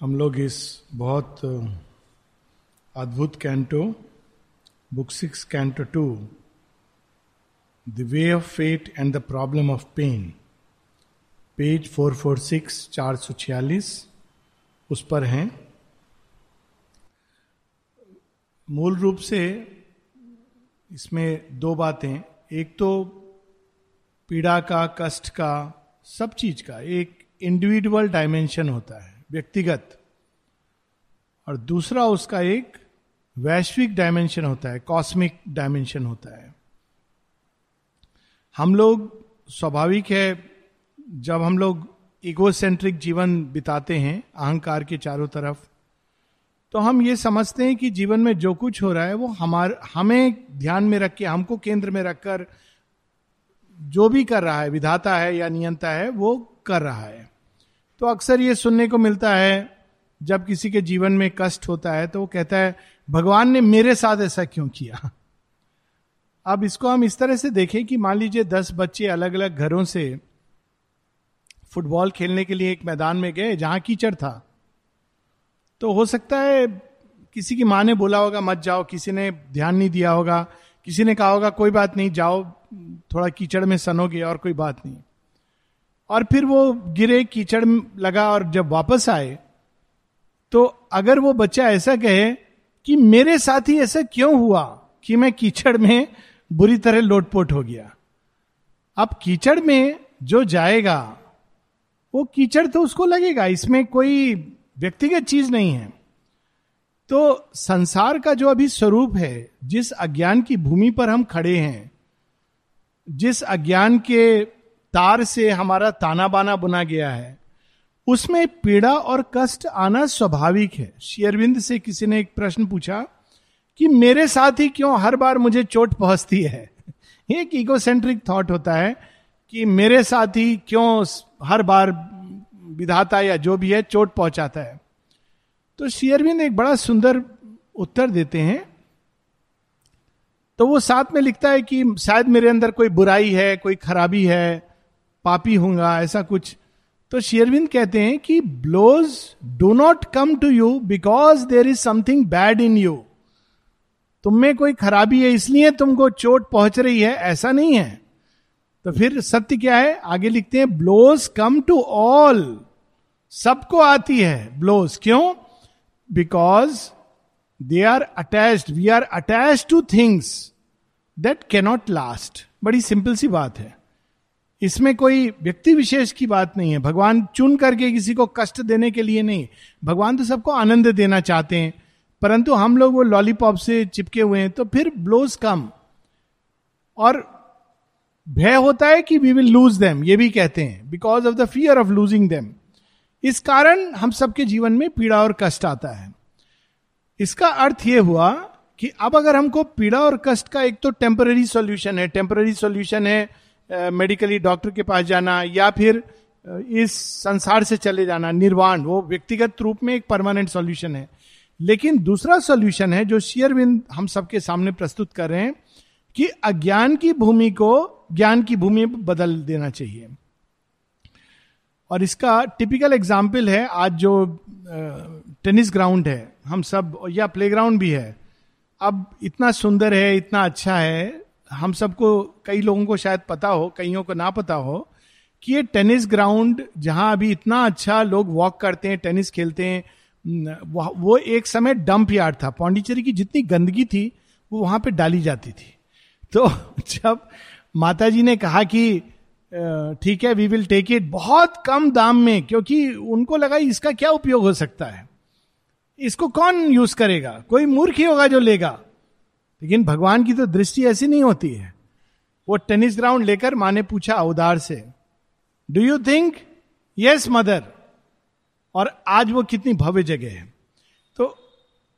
[0.00, 0.56] हम लोग इस
[0.94, 1.40] बहुत
[2.96, 3.82] अद्भुत canto
[4.94, 6.02] book six canto two
[7.86, 10.28] the way of fate and the problem of pain
[11.58, 14.06] page four four six चार सौ छियालीस,
[14.90, 15.50] उस पर हैं।
[18.70, 19.42] मूल रूप से
[20.90, 22.20] इसमें दो बातें
[22.52, 23.04] एक तो
[24.28, 25.52] पीड़ा का, कष्ट का,
[26.04, 30.00] सब चीज़ का, एक इंडिविजुअल डायमेंशन होता है। व्यक्तिगत।
[31.48, 32.76] और दूसरा उसका एक
[33.38, 36.54] वैश्विक डायमेंशन होता है कॉस्मिक डायमेंशन होता है।
[38.56, 40.50] हम लोग स्वाभाविक है,
[41.10, 45.66] जब हम लोग इगोसेंट्रिक जीवन बिताते हैं, अहंकार के चारों तरफ़
[46.72, 49.76] तो हम ये समझते हैं कि जीवन में जो कुछ हो रहा है, वो हमारे,
[49.94, 52.46] हमें ध्यान में रख के, हमको केंद्र में रखकर,
[53.80, 57.35] जो भी कर रहा है, विधाता है या नियंता है, वो कर रहा है।
[58.00, 59.76] तो अक्सर ये सुनने को मिलता है,
[60.22, 62.76] जब किसी के जीवन में कष्ट होता है तो वो कहता है,
[63.10, 65.10] भगवान ने मेरे साथ ऐसा क्यों किया?
[66.46, 69.84] अब इसको हम इस तरह से देखें कि मान लीजिए दस बच्चे अलग अलग घरों
[69.84, 70.20] से
[71.66, 74.46] फुटबॉल खेलने के लिए एक मैदान में गए, जहाँ कीचड़ था।
[75.80, 76.66] तो हो सकता है
[77.34, 80.46] किसी की माँ ने बोला होगा, मत जाओ। किसी ने ध्यान नहीं दिया होगा।
[80.84, 82.44] किसी ने कहा होगा, कोई बात नहीं, जाओ,
[83.14, 84.96] थोड़ा कीचड़ में सनोगे और कोई बात नहीं।
[86.10, 87.64] और फिर वो गिरे, कीचड़
[87.98, 89.38] लगा और जब वापस आए
[90.52, 92.32] तो अगर वो बच्चा ऐसा कहे
[92.86, 94.62] कि मेरे साथ ही ऐसा क्यों हुआ
[95.04, 96.08] कि मैं कीचड़ में
[96.52, 97.90] बुरी तरह लोटपोट हो गया?
[98.96, 101.18] अब कीचड़ में जो जाएगा,
[102.14, 104.34] वो कीचड़ तो उसको लगेगा, इसमें कोई
[104.78, 105.92] व्यक्तिगत चीज़ नहीं है।
[107.08, 111.90] तो संसार का जो अभी स्वरूप है, जिस अज्ञान की भूमि पर हम खड़े हैं,
[113.08, 114.44] जिस अज्ञान के
[114.92, 117.38] तार से हमारा ताना बाना बुना गया है।
[118.06, 123.06] उसमें पीड़ा और कष्ट आना स्वाभाविक है। शेयरविंद से किसी ने एक प्रश्न पूछा
[123.78, 126.70] कि मेरे साथ ही क्यों हर बार मुझे चोट पहुँचती है?
[127.30, 128.96] एक इगोसेंट्रिक थॉट होता है
[129.50, 131.06] कि मेरे साथ ही क्यों
[131.42, 132.10] हर बार
[132.54, 134.80] विधाता या जो भी है चोट पहुंचाता है।
[135.78, 137.22] तो शेयरविंद एक बड़ा सुंदर
[137.74, 138.76] उत्तर देते हैं।
[140.58, 144.24] तो वो साथ में लिखता है कि शायद मेरे अंदर कोई बुराई है, कोई खराबी
[144.24, 144.65] है
[145.26, 146.56] पापी होगा ऐसा कुछ।
[147.12, 149.18] तो शेयरविंद कहते हैं कि blows
[149.58, 153.02] do not come to you because there is something bad in you
[154.24, 158.00] तुम में कोई खराबी है, इसलिए तुमको चोट पहुँच रही है, ऐसा नहीं है।
[158.84, 159.94] तो फिर सत्य क्या है?
[159.94, 162.60] आगे लिखते हैं ब्लोज कम टू ऑल
[163.32, 165.34] सबको आती है ब्लोज क्यों?
[166.10, 166.80] Because
[167.60, 170.52] they are attach we are attach to things
[171.16, 173.74] that cannot last बड़ी सिंपल सी बात है।
[174.62, 178.90] इसमें कोई व्यक्ति विशेष की बात नहीं है। भगवान चुन करके किसी को कष्ट देने
[178.90, 179.46] के लिए नहीं।
[179.84, 181.72] भगवान तो सबको आनंद देना चाहते हैं।
[182.22, 185.68] परंतु हम लोग वो लॉलीपॉप से चिपके हुए हैं तो फिर ब्लोज कम
[186.98, 187.24] और
[188.28, 191.44] भय होता है कि वी विल लूज देम ये भी कहते हैं because of the
[191.44, 192.52] fear of losing them
[193.24, 196.12] इस कारण हम सबके जीवन में पीड़ा और कष्ट आता है।
[197.20, 198.30] इसका अर्थ यह हुआ
[198.78, 203.06] कि अब अगर हमको पीड़ा और कष्ट का एक तो टेम्पररी सॉल्यूशन है टेम्पररी सॉल्यूशन
[203.06, 206.02] है मेडिकली डॉक्टर के पास जाना या फिर
[206.44, 211.08] इस संसार से चले जाना, निर्वाण, वो व्यक्तिगत रूप में एक परमानेंट सॉल्यूशन है।
[211.60, 215.54] लेकिन दूसरा सॉल्यूशन है जो शेयरविंद हम सबके सामने प्रस्तुत कर रहे हैं
[216.16, 220.08] कि अज्ञान की भूमि को ज्ञान की भूमि बदल देना चाहिए।
[221.90, 224.24] और इसका टिपिकल एग्ज़ाम्पल है, आज जो
[225.44, 228.16] टेनिस ग्राउंड है, हम सब, या प्लेग्राउंड भी है,
[228.80, 233.68] अब इतना सुंदर है, इतना अच्छा है हम सबको, कई लोगों को शायद पता हो,
[233.76, 234.88] कईयों को ना पता हो,
[235.42, 239.82] कि ये टेनिस ग्राउंड जहाँ अभी इतना अच्छा लोग वॉक करते हैं, टेनिस खेलते हैं
[240.96, 244.10] वो एक समय डंप यार्ड था। पौंडीचेरी की जितनी गंदगी थी,
[244.52, 245.74] वो वहाँ पे डाली जाती थी।
[246.32, 246.48] तो
[246.88, 247.18] जब
[247.76, 248.98] माता जी ने कहा कि
[250.02, 254.10] ठीक है वी विल टेक इट बहुत कम दाम में, क्योंकि उनको लगा इसका क्या
[254.10, 255.08] उपयोग हो सकता है।
[255.98, 257.30] इसको कौन यूज़ करेगा?
[257.48, 258.78] कोई मूर्ख ही होगा जो लेगा।
[259.62, 261.74] लेकिन भगवान की तो दृष्टि ऐसी नहीं होती है।
[262.48, 264.84] वो टेनिस ग्राउंड लेकर माँ ने पूछा उदार से
[265.70, 266.36] do you think
[266.98, 267.64] yes mother
[268.74, 270.54] और आज वो कितनी भव्य जगह है?
[271.16, 271.26] तो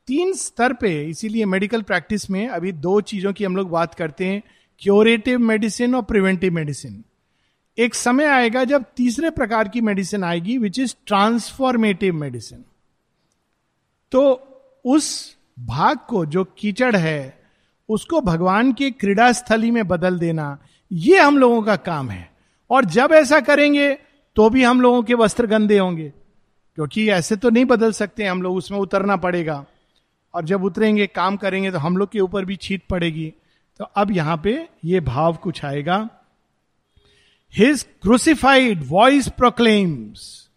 [0.07, 4.25] तीन स्तर पे इसीलिए मेडिकल प्रैक्टिस में अभी दो चीज़ों की हम लोग बात करते
[4.25, 4.43] हैं
[4.79, 7.03] क्योरेटिव मेडिसिन और प्रिवेंटिव मेडिसिन
[7.77, 12.65] एक समय आएगा जब तीसरे प्रकार की मेडिसिन आएगी विच इज़ ट्रांसफॉर्मेटिव मेडिसिन
[14.11, 14.21] तो
[14.85, 17.38] उस भाग को जो कीचड़ है
[17.89, 20.57] उसको भगवान के क्रीड़ा स्थली में बदल देना,
[20.91, 22.31] ये हम लोगों का काम है।
[22.69, 23.93] और जब ऐसा करेंगे
[24.35, 26.13] तो भी हम लोगों के वस्त्र गंदे होंगे।
[26.75, 29.65] क्योंकि ऐसे तो नहीं बदल सकते, हम लोग उसमें उतरना पड़ेगा।
[30.33, 33.33] और जब उतरेंगे, काम करेंगे तो हम लोग के ऊपर भी छीट पड़ेगी।
[33.79, 36.09] तो अब यहाँ पे ये भाव कुछ आएगा।
[37.53, 40.49] His crucified voice proclaims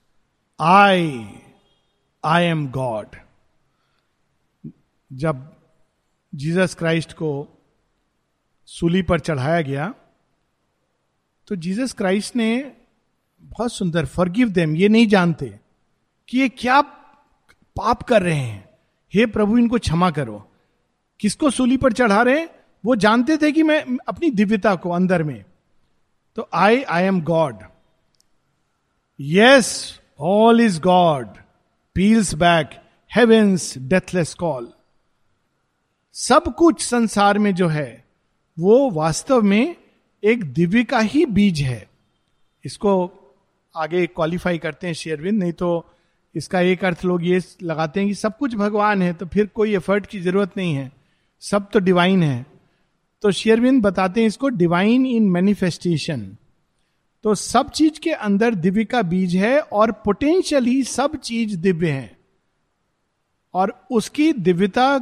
[0.61, 1.29] I
[2.25, 3.17] I am God
[5.13, 5.52] जब
[6.35, 7.63] जीसस क्राइस्ट को
[8.67, 9.95] सूली पर चढ़ाया गया
[11.49, 12.73] तो जीसस क्राइस्ट ने
[13.43, 15.61] बहुत सुंदर, फॉरगिव देम, ये नहीं जानते
[16.29, 16.81] कि ये क्या
[17.77, 18.69] पाप कर रहे हैं।
[19.15, 20.53] हे प्रभु, इनको क्षमा करो।
[21.21, 22.45] किसको सूली पर चढ़ा रहे
[22.85, 25.45] वो जानते थे कि मैं अपनी दिव्यता को अंदर में।
[26.37, 27.59] तो I I am God.
[29.21, 31.27] Yes, all is God.
[31.95, 32.71] Peals back,
[33.17, 34.73] heaven's, deathless call.
[36.15, 38.05] सब कुछ संसार में जो है,
[38.59, 39.77] वो वास्तव में
[40.23, 41.89] एक दिव्य का ही बीज है।
[42.65, 42.93] इसको
[43.75, 45.85] आगे क्वालिफाई करते हैं शेयरविंद नहीं तो
[46.35, 49.75] इसका एक अर्थ लोग ये लगाते हैं कि सब कुछ भगवान है तो फिर कोई
[49.75, 50.91] एफर्ट की ज़रूरत नहीं है।
[51.43, 52.47] सब तो डिवाइन है।
[53.23, 56.21] तो शेयरविंद बताते हैं इसको डिवाइन इन मैनिफेस्टेशन
[57.25, 62.17] तो सब चीज़ के अंदर दिव्य का बीज है और पोटेंशियली सब चीज़ दिव्य है।
[63.55, 64.99] और उसकी दिव्यता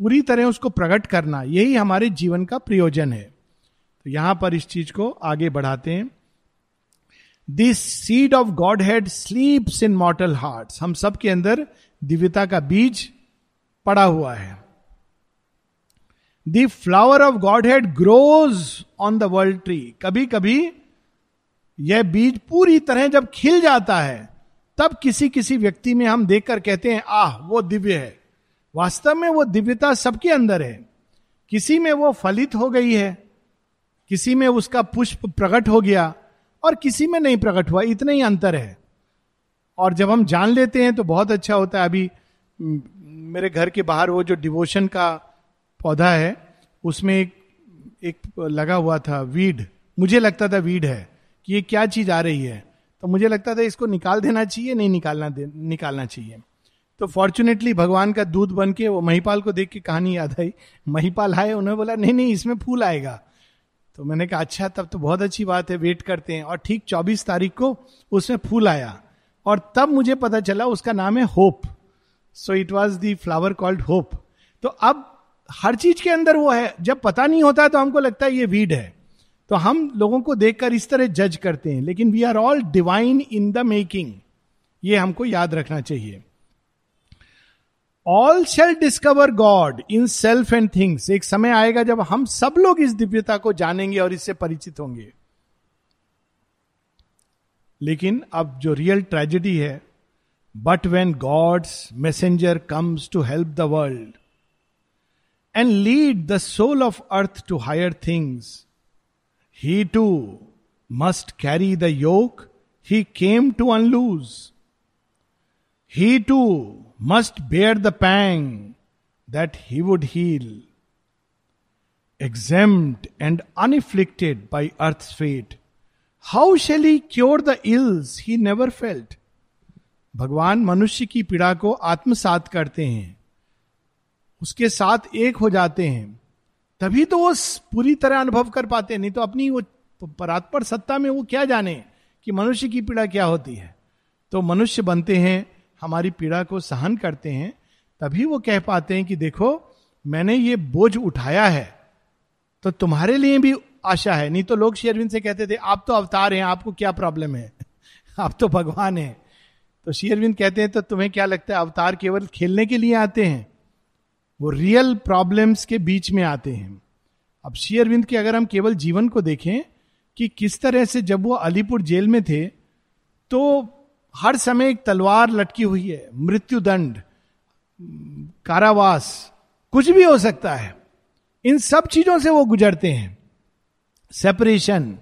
[0.00, 3.34] पूरी तरह उसको प्रकट करना, यही हमारे जीवन का प्रयोजन है।
[4.06, 6.10] तो यहाँ पर इस चीज़ को आगे बढ़ाते हैं।
[7.50, 8.48] This seed of
[8.82, 11.66] Godhead sleeps in mortal heart हम सबके अंदर
[12.04, 13.12] दिव्यता का बीज
[13.86, 14.64] पड़ा हुआ है।
[16.48, 17.34] The flower of
[17.66, 20.72] Godhead grows on the world tree कभी कभी
[21.80, 24.28] यह बीज पूरी तरह जब खिल जाता है,
[24.78, 28.19] तब किसी किसी व्यक्ति में हम देखकर कहते हैं, आह, वो दिव्य है।
[28.74, 30.88] वास्तव में वो दिव्यता सबके अंदर है।
[31.52, 33.16] किसी में वो फलित हो गई है,
[34.10, 36.12] किसी में उसका पुष्प प्रकट हो गया
[36.62, 38.76] और किसी में नहीं प्रकट हुआ, इतना ही अंतर है।
[39.78, 42.10] और जब हम जान लेते हैं तो बहुत अच्छा होता है। अभी
[42.60, 45.10] मेरे घर के बाहर वो जो डिवोशन का
[45.80, 46.36] पौधा है,
[46.84, 47.32] उसमें एक
[48.04, 49.66] एक लगा हुआ था, वीड।
[49.98, 51.08] मुझे लगता था वीड है
[51.46, 52.64] कि ये क्या चीज़ आ रही है।
[53.02, 56.36] तो मुझे लगता था इसको निकाल देना चाहिए, नहीं निकालना दे, निकालना चाहिए।
[57.00, 60.54] तो फॉर्चुनेटली भगवान का दूध बन के वो महिपाल को देख के कहानी याद आई।
[60.88, 63.22] महिपाल आए, उन्होंने बोला, नहीं नहीं, इसमें फूल आएगा।
[63.96, 66.82] तो मैंने कहा अच्छा तब तो बहुत अच्छी बात है वेट करते हैं। और ठीक
[66.88, 67.78] 24 तारीख को
[68.12, 69.02] उसमें फूल आया।
[69.46, 71.62] और तब मुझे पता चला, उसका नाम है hope.
[72.34, 74.10] So it was the flower called hope
[74.62, 78.26] तो अब हर चीज़ के अंदर वो है। जब पता नहीं होता तो हमको लगता
[78.26, 78.94] है ये वीड है।
[79.48, 83.20] तो हम लोगों को देखकर इस तरह जज करते हैं। लेकिन we are all divine
[83.20, 84.14] in the making
[84.84, 86.24] ये हमको याद रखना चाहिए।
[88.06, 92.80] All shall discover God in self and things एक समय आएगा जब हम सब लोग
[92.80, 95.12] इस दिव्यता को जानेंगे और इससे परिचित होंगे।
[97.82, 99.82] लेकिन अब जो रियल ट्रेजेडी है
[100.56, 104.12] but when God's messenger comes to help the world
[105.56, 108.66] and lead the soul of earth to higher things
[109.62, 110.38] he too
[110.92, 112.48] must carry the yoke
[112.90, 114.52] he came to unloose
[115.96, 116.40] he too
[117.02, 118.72] must bear the pang
[119.30, 120.62] that he would heal
[122.20, 125.58] exempt and unafflicted by earth fate
[126.20, 129.18] how shall he cure the ills he never felt
[130.16, 133.16] भगवान मनुष्य की पीड़ा को आत्मसात करते हैं।
[134.42, 136.20] उसके साथ एक हो जाते हैं।
[136.80, 137.34] तभी तो वो
[137.72, 139.62] पूरी तरह अनुभव कर पाते नहीं तो अपनी वो
[140.06, 141.84] परात्पर सत्ता में वो क्या जाने
[142.24, 143.76] कि मनुष्य की पीड़ा क्या होती है?
[144.32, 147.52] तो मनुष्य बनते हैं हमारी पीड़ा को सहन करते हैं,
[148.00, 151.80] तभी वो कह पाते हैं कि देखो, मैंने ये बोझ उठाया है
[152.62, 153.54] तो तुम्हारे लिए भी
[153.86, 156.92] आशा है। नहीं तो लोग शेयरविंद से कहते थे, आप तो अवतार हैं, आपको क्या
[156.92, 157.52] प्रॉब्लम है?
[158.18, 159.22] आप तो भगवान हैं।
[159.84, 163.24] तो शेयरविंद कहते हैं तो तुम्हें क्या लगता है, अवतार केवल खेलने के लिए आते
[163.24, 163.46] हैं?
[164.40, 166.82] वो रियल प्रॉब्लम्स के बीच में आते हैं।
[167.44, 169.60] अब शेयरविंद के अगर हम केवल जीवन को देखें,
[170.16, 172.46] कि किस तरह से जब वो अलीपुर जेल में थे
[173.30, 173.62] तो
[174.14, 177.00] हर समय एक तलवार लटकी हुई है मृत्यु दंड
[178.46, 179.32] कारावास,
[179.72, 180.74] कुछ भी हो सकता है।
[181.44, 183.18] इन सब चीज़ों से वो गुजरते हैं।
[184.12, 184.96] सेपरेशन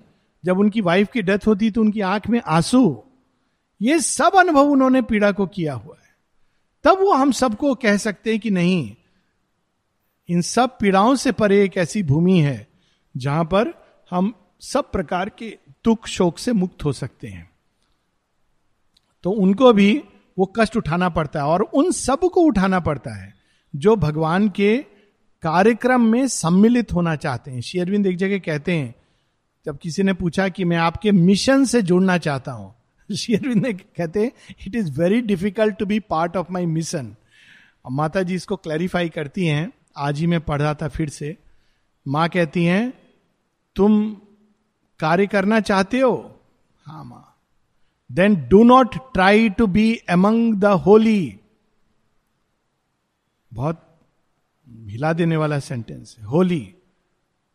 [0.44, 3.02] जब उनकी वाइफ की डेथ होती तो उनकी आँख में आँसू।
[3.80, 6.14] ये सब अनुभव उन्होंने पीड़ा को किया हुआ है।
[6.84, 8.94] तब वो हम सबको कह सकते हैं कि नहीं,
[10.28, 12.66] इन सब पीड़ाओं से परे एक ऐसी भूमि है,
[13.14, 13.72] जहाँ पर
[14.10, 17.50] हम सब प्रकार के दुख शोक से मुक्त हो सकते हैं।
[19.22, 20.04] तो उनको भी
[20.38, 23.34] वो कष्ट उठाना पड़ता है और उन सबको उठाना पड़ता है
[23.76, 24.78] जो भगवान के
[25.42, 28.94] कार्यक्रम में सम्मिलित होना चाहते हैं। शेयरविंद एक जगह कहते हैं,
[29.66, 32.74] जब किसी ने पूछा कि मैं आपके मिशन से जुड़ना चाहता हूँ
[33.16, 34.32] शेयरविंद ने कहते हैं
[34.66, 37.14] it is very difficult to be part of my mission
[37.90, 41.36] Mata ji इसको क्लैरिफाई करती हैं, आज ही मैं पढ़ रहा था फिर से।
[42.08, 42.92] माँ कहती हैं,
[43.76, 44.16] तुम
[45.00, 46.40] कार्य करना चाहते हो?
[46.86, 47.37] हाँ माँ।
[48.10, 51.38] Then do not try to be among the holy
[53.52, 53.84] बहुत
[54.66, 56.74] हिला देने वाला सेंटेंस है होली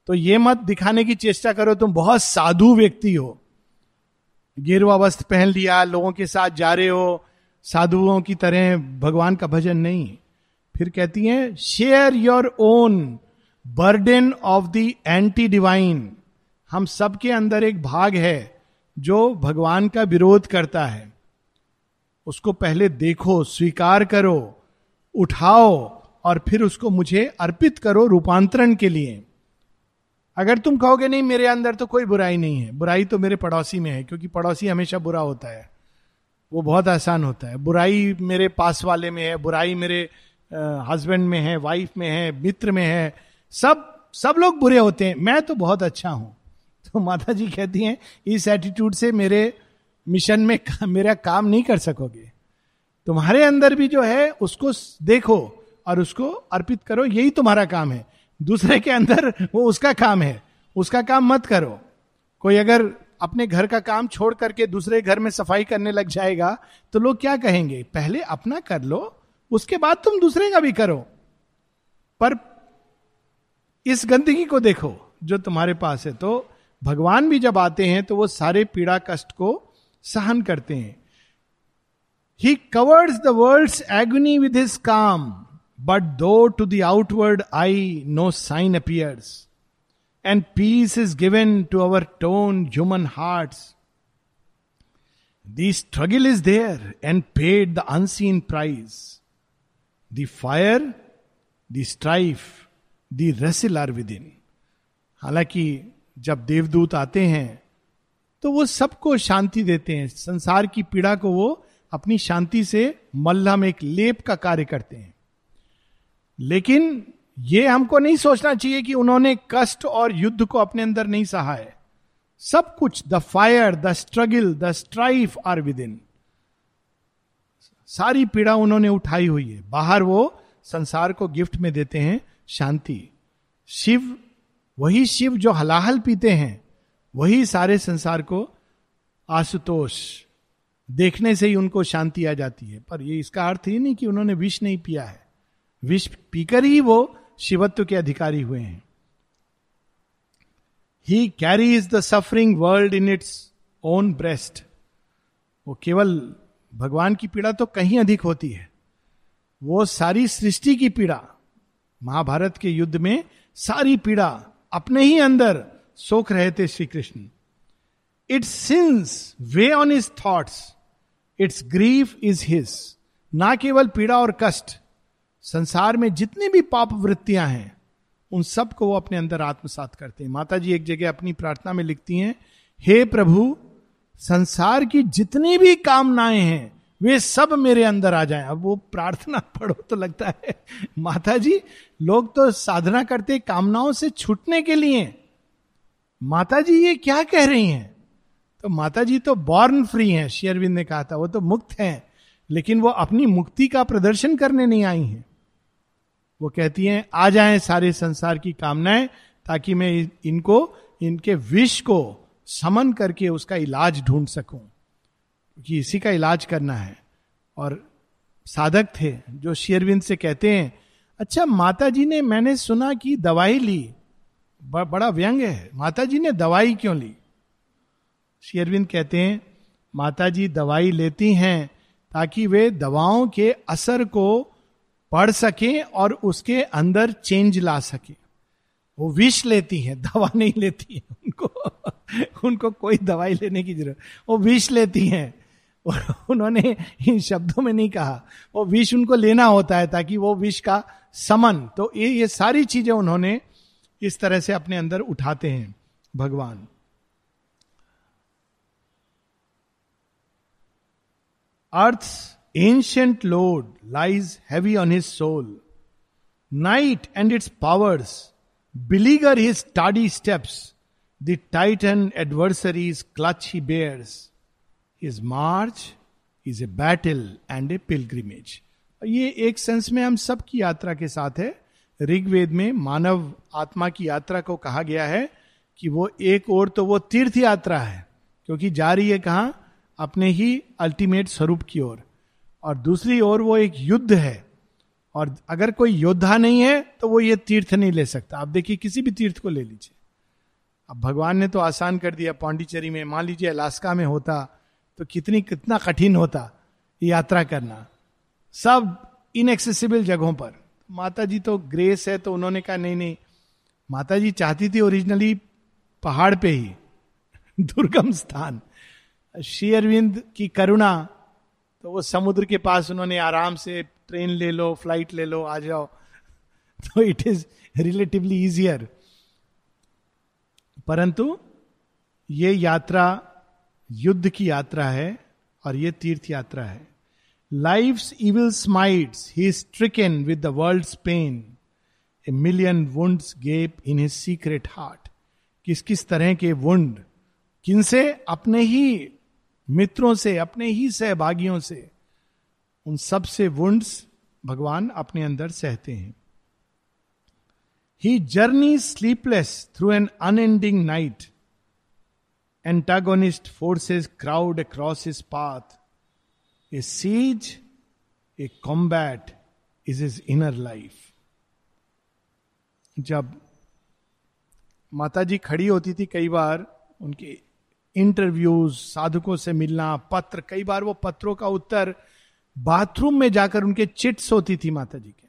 [0.07, 3.37] तो ये मत दिखाने की चेष्टा करो, तुम बहुत साधु व्यक्ति हो।
[4.59, 7.25] गिरवा वस्त्र पहन लिया, लोगों के साथ जा रहे हो,
[7.65, 10.17] साधुओं की तरह भगवान का भजन नहीं।
[10.75, 13.19] फिर कहती हैं share your own
[13.67, 16.15] burden of the anti divine
[16.71, 18.52] हम सबके अंदर एक भाग है।
[18.99, 21.13] जो भगवान का विरोध करता है,
[22.27, 24.63] उसको पहले देखो, स्वीकार करो,
[25.15, 29.23] उठाओ और फिर उसको मुझे अर्पित करो रूपांतरण के लिए।
[30.37, 33.79] अगर तुम कहोगे, नहीं, मेरे अंदर तो कोई बुराई नहीं है। बुराई तो मेरे पड़ोसी
[33.79, 35.69] में है, क्योंकि पड़ोसी हमेशा बुरा होता है।
[36.53, 40.09] वो बहुत आसान होता है। बुराई मेरे पास वाले में है, बुराई मेरे
[40.89, 43.13] हस्बैंड में है वाइफ में है, मित्र में है।
[43.51, 46.35] सब सब लोग बुरे होते हैं। मैं तो बहुत अच्छा हूँ।
[46.93, 47.97] तो माता जी कहती हैं,
[48.27, 49.53] इस एटीट्यूड से मेरे
[50.07, 52.31] मिशन में मेरा काम नहीं कर सकोगे।
[53.07, 54.71] तुम्हारे अंदर भी जो है, उसको
[55.05, 55.37] देखो
[55.87, 58.05] और उसको अर्पित करो, यही तुम्हारा काम है।
[58.39, 60.41] दूसरे के अंदर वो उसका काम है।
[60.75, 61.79] उसका काम मत करो।
[62.39, 62.83] कोई अगर
[63.21, 66.57] अपने घर का काम छोड़ करके दूसरे घर में सफ़ाई करने लग जाएगा
[66.93, 67.83] तो लोग क्या कहेंगे?
[67.83, 69.15] पहले अपना कर लो,
[69.51, 70.97] उसके बाद तुम दूसरे का भी करो।
[72.21, 72.35] पर
[73.85, 76.49] इस गंदगी को देखो, जो तुम्हारे पास है तो
[76.83, 79.73] भगवान भी जब आते हैं तो वो सारे पीड़ा कष्ट को
[80.03, 81.03] सहन करते हैं।
[82.41, 85.45] He covers the world agony with his calm
[85.81, 89.47] but though to the outward eye no sign appears
[90.25, 93.55] and peace is given to our torn human heart
[95.49, 99.19] the struggle is there and paid the unseen price
[100.13, 100.93] the fire
[101.71, 102.39] the strife
[103.13, 104.31] the wrestle are within
[105.21, 107.63] हालाँकि जब देवदूत आते हैं
[108.41, 113.55] तो वो सबको शांति देते हैं। संसार की पीड़ा को वो अपनी शांति से मल्ला
[113.55, 115.13] में एक लेप का कार्य करते हैं।
[116.39, 117.03] लेकिन
[117.39, 121.53] ये हमको नहीं सोचना चाहिए कि उन्होंने कष्ट और युद्ध को अपने अंदर नहीं सहा
[121.53, 121.75] है।
[122.39, 125.99] सब कुछ, the fire, the struggle, the strife are within
[127.87, 133.09] सारी पीड़ा उन्होंने उठाई हुई है। बाहर वो संसार को गिफ्ट में देते हैं शांति।
[133.67, 134.17] शिव
[134.79, 136.63] वही शिव जो हलाहल पीते हैं,
[137.15, 138.49] वही सारे संसार को
[139.29, 140.23] आशुतोष
[140.91, 144.05] देखने से ही उनको शांति आ जाती है। पर ये इसका अर्थ ही नहीं कि
[144.05, 145.27] उन्होंने विष नहीं पिया है।
[145.83, 148.83] विष पीकर ही वो शिवत्व के अधिकारी हुए हैं।
[151.07, 153.51] He carries the suffering world in its
[153.83, 154.63] own breast
[155.67, 156.35] वो केवल
[156.73, 158.69] भगवान की पीड़ा तो कहीं अधिक होती है।
[159.63, 161.23] वो सारी सृष्टि की पीड़ा,
[162.03, 163.23] महाभारत के युद्ध में
[163.55, 165.63] सारी पीड़ा अपने ही अंदर
[165.95, 167.27] सोख रहे थे Shri Krishna
[168.29, 170.75] its sins weigh on his thoughts
[171.39, 172.95] its grief is his
[173.35, 174.79] ना केवल पीड़ा और कष्ट,
[175.41, 177.77] संसार में जितनी भी पाप वृत्तियाँ हैं,
[178.31, 181.83] उन सबको वो अपने अंदर आत्मसात करते हैं। माता जी एक जगह अपनी प्रार्थना में
[181.83, 182.35] लिखती हैं,
[182.79, 183.57] हे प्रभु,
[184.19, 186.72] संसार की जितनी भी कामनाएँ हैं
[187.03, 190.63] वे सब मेरे अंदर आ जाएँ। अब वो प्रार्थना पढ़ो तो लगता है
[190.99, 191.61] माता जी
[192.01, 195.15] लोग तो साधना करते, कामनाओं से छूटने के लिए।
[196.23, 197.95] माता जी ये क्या कह रही हैं?
[198.61, 202.03] तो माता जी तो बॉर्न फ्री हैं शेयरविंद ने कहा था, वो तो मुक्त हैं,
[202.49, 205.25] लेकिन वो अपनी मुक्ति का प्रदर्शन करने नहीं आई हैं।
[206.41, 209.09] वो कहती हैं, आ जाएँ सारे संसार की कामनाएँ,
[209.45, 214.72] ताकि मैं इनको, इनके विष को समन करके उसका इलाज ढूंढ सकूँ।
[215.57, 216.97] कि इसी का इलाज करना है।
[217.57, 217.91] और
[218.45, 220.73] साधक थे जो शेयरविंद से कहते हैं
[221.19, 223.89] अच्छा माता जी ने मैंने सुना कि दवाई ली।
[224.63, 227.15] ब, बड़ा व्यंग है। माता जी ने दवाई क्यों ली?
[228.41, 229.41] शेयरविंद कहते हैं
[229.95, 231.69] माता जी दवाई लेती हैं
[232.11, 234.43] ताकि वे दवाओं के असर को
[235.11, 238.15] पढ़ सकें और उसके अंदर चेंज ला सके।
[238.99, 241.45] वो विष लेती हैं दवा नहीं लेती है उनको।
[242.43, 243.97] उनको कोई दवाई लेने की ज़रूरत
[244.29, 245.33] वो विष लेती हैं।
[245.85, 246.75] और उन्होंने
[247.07, 248.21] इन शब्दों में नहीं कहा।
[248.55, 250.83] वो विष उनको लेना होता है ताकि वो विष का
[251.15, 253.39] समन। तो ये ये सारी चीज़ें उन्होंने
[254.01, 255.75] इस तरह से अपने अंदर उठाते हैं,
[256.13, 256.67] भगवान।
[261.73, 262.05] Earth
[262.55, 265.59] ancient load lies heavy on his soul
[266.51, 268.11] night and its powers
[268.75, 270.73] beleaguer his steady steps
[271.21, 271.37] the
[271.83, 274.31] and adversary's clutch he bears
[275.03, 275.93] his march
[276.45, 278.61] is a battle and a pilgrimage
[279.01, 281.53] ये एक सेंस में हम सब की यात्रा के साथ है।
[281.99, 285.29] ऋग्वेद में मानव आत्मा की यात्रा को कहा गया है
[285.79, 288.07] कि वो एक और तो वो तीर्थ यात्रा है,
[288.45, 289.53] क्योंकि जा रही है कहा?
[289.99, 292.01] अपने ही अल्टीमेट स्वरूप की ओर।
[292.63, 294.45] और दूसरी ओर वो एक युद्ध है।
[295.15, 298.75] और अगर कोई योद्धा नहीं है तो वो ये तीर्थ नहीं ले सकता। आप देखिए,
[298.75, 299.95] किसी भी तीर्थ को ले लीजिए।
[300.89, 304.59] अब भगवान ने तो आसान कर दिया, पांडिचेरी में, मान लीजिए अलास्का में होता
[304.97, 306.49] तो कितनी, कितना कठिन होता
[307.03, 307.85] यात्रा करना।
[308.53, 308.97] सब
[309.35, 310.53] इनएक्सेसिबल जगहों पर।
[310.91, 313.15] माता जी तो ग्रेस है तो उन्होंने कहा, नहीं नहीं
[313.91, 315.35] माता जी चाहती थी ओरिजिनली
[316.03, 316.75] पहाड़ पे ही,
[317.59, 318.61] दुर्गम स्थान।
[319.43, 321.07] श्री अरविंद की करुणा
[321.83, 325.59] तो वो समुद्र के पास उन्होंने आराम से ट्रेन ले लो, फ़्लाइट ले लो, आ
[325.59, 325.85] जाओ।
[326.85, 327.45] तो इट इज़
[327.77, 328.87] रिलेटिवली इजियर
[330.87, 331.39] परंतु
[332.29, 333.29] ये यात्रा
[333.93, 335.17] युद्ध की यात्रा है
[335.65, 336.87] और ये तीर्थ यात्रा है।
[337.53, 341.57] Life evil smites he stricken with the world pain
[342.29, 345.09] a million wound gape in his secret heart
[345.65, 346.99] किस किस तरह के वुंड
[347.65, 349.09] किनसे अपने ही
[349.69, 351.91] मित्रों से, अपने ही सहभागियों से।
[352.85, 354.07] उन सबसे वुंड्स
[354.45, 356.15] भगवान अपने अंदर सहते हैं।
[358.03, 361.23] He journey sleepless through an unending night
[362.65, 365.79] antagonist forces crowd across his path
[366.73, 367.59] a siege
[368.39, 369.39] a combat
[369.87, 370.93] is his inner life
[372.99, 373.41] जब
[374.93, 376.65] माता जी खड़ी होती थी कई बार,
[377.01, 377.41] उनके
[377.95, 381.95] इंटरव्यूज़ साधकों से मिलना, पत्र, कई बार वो पत्रों का उत्तर
[382.57, 385.27] बाथरूम में जाकर उनके चिट्स होती थी माता जी के।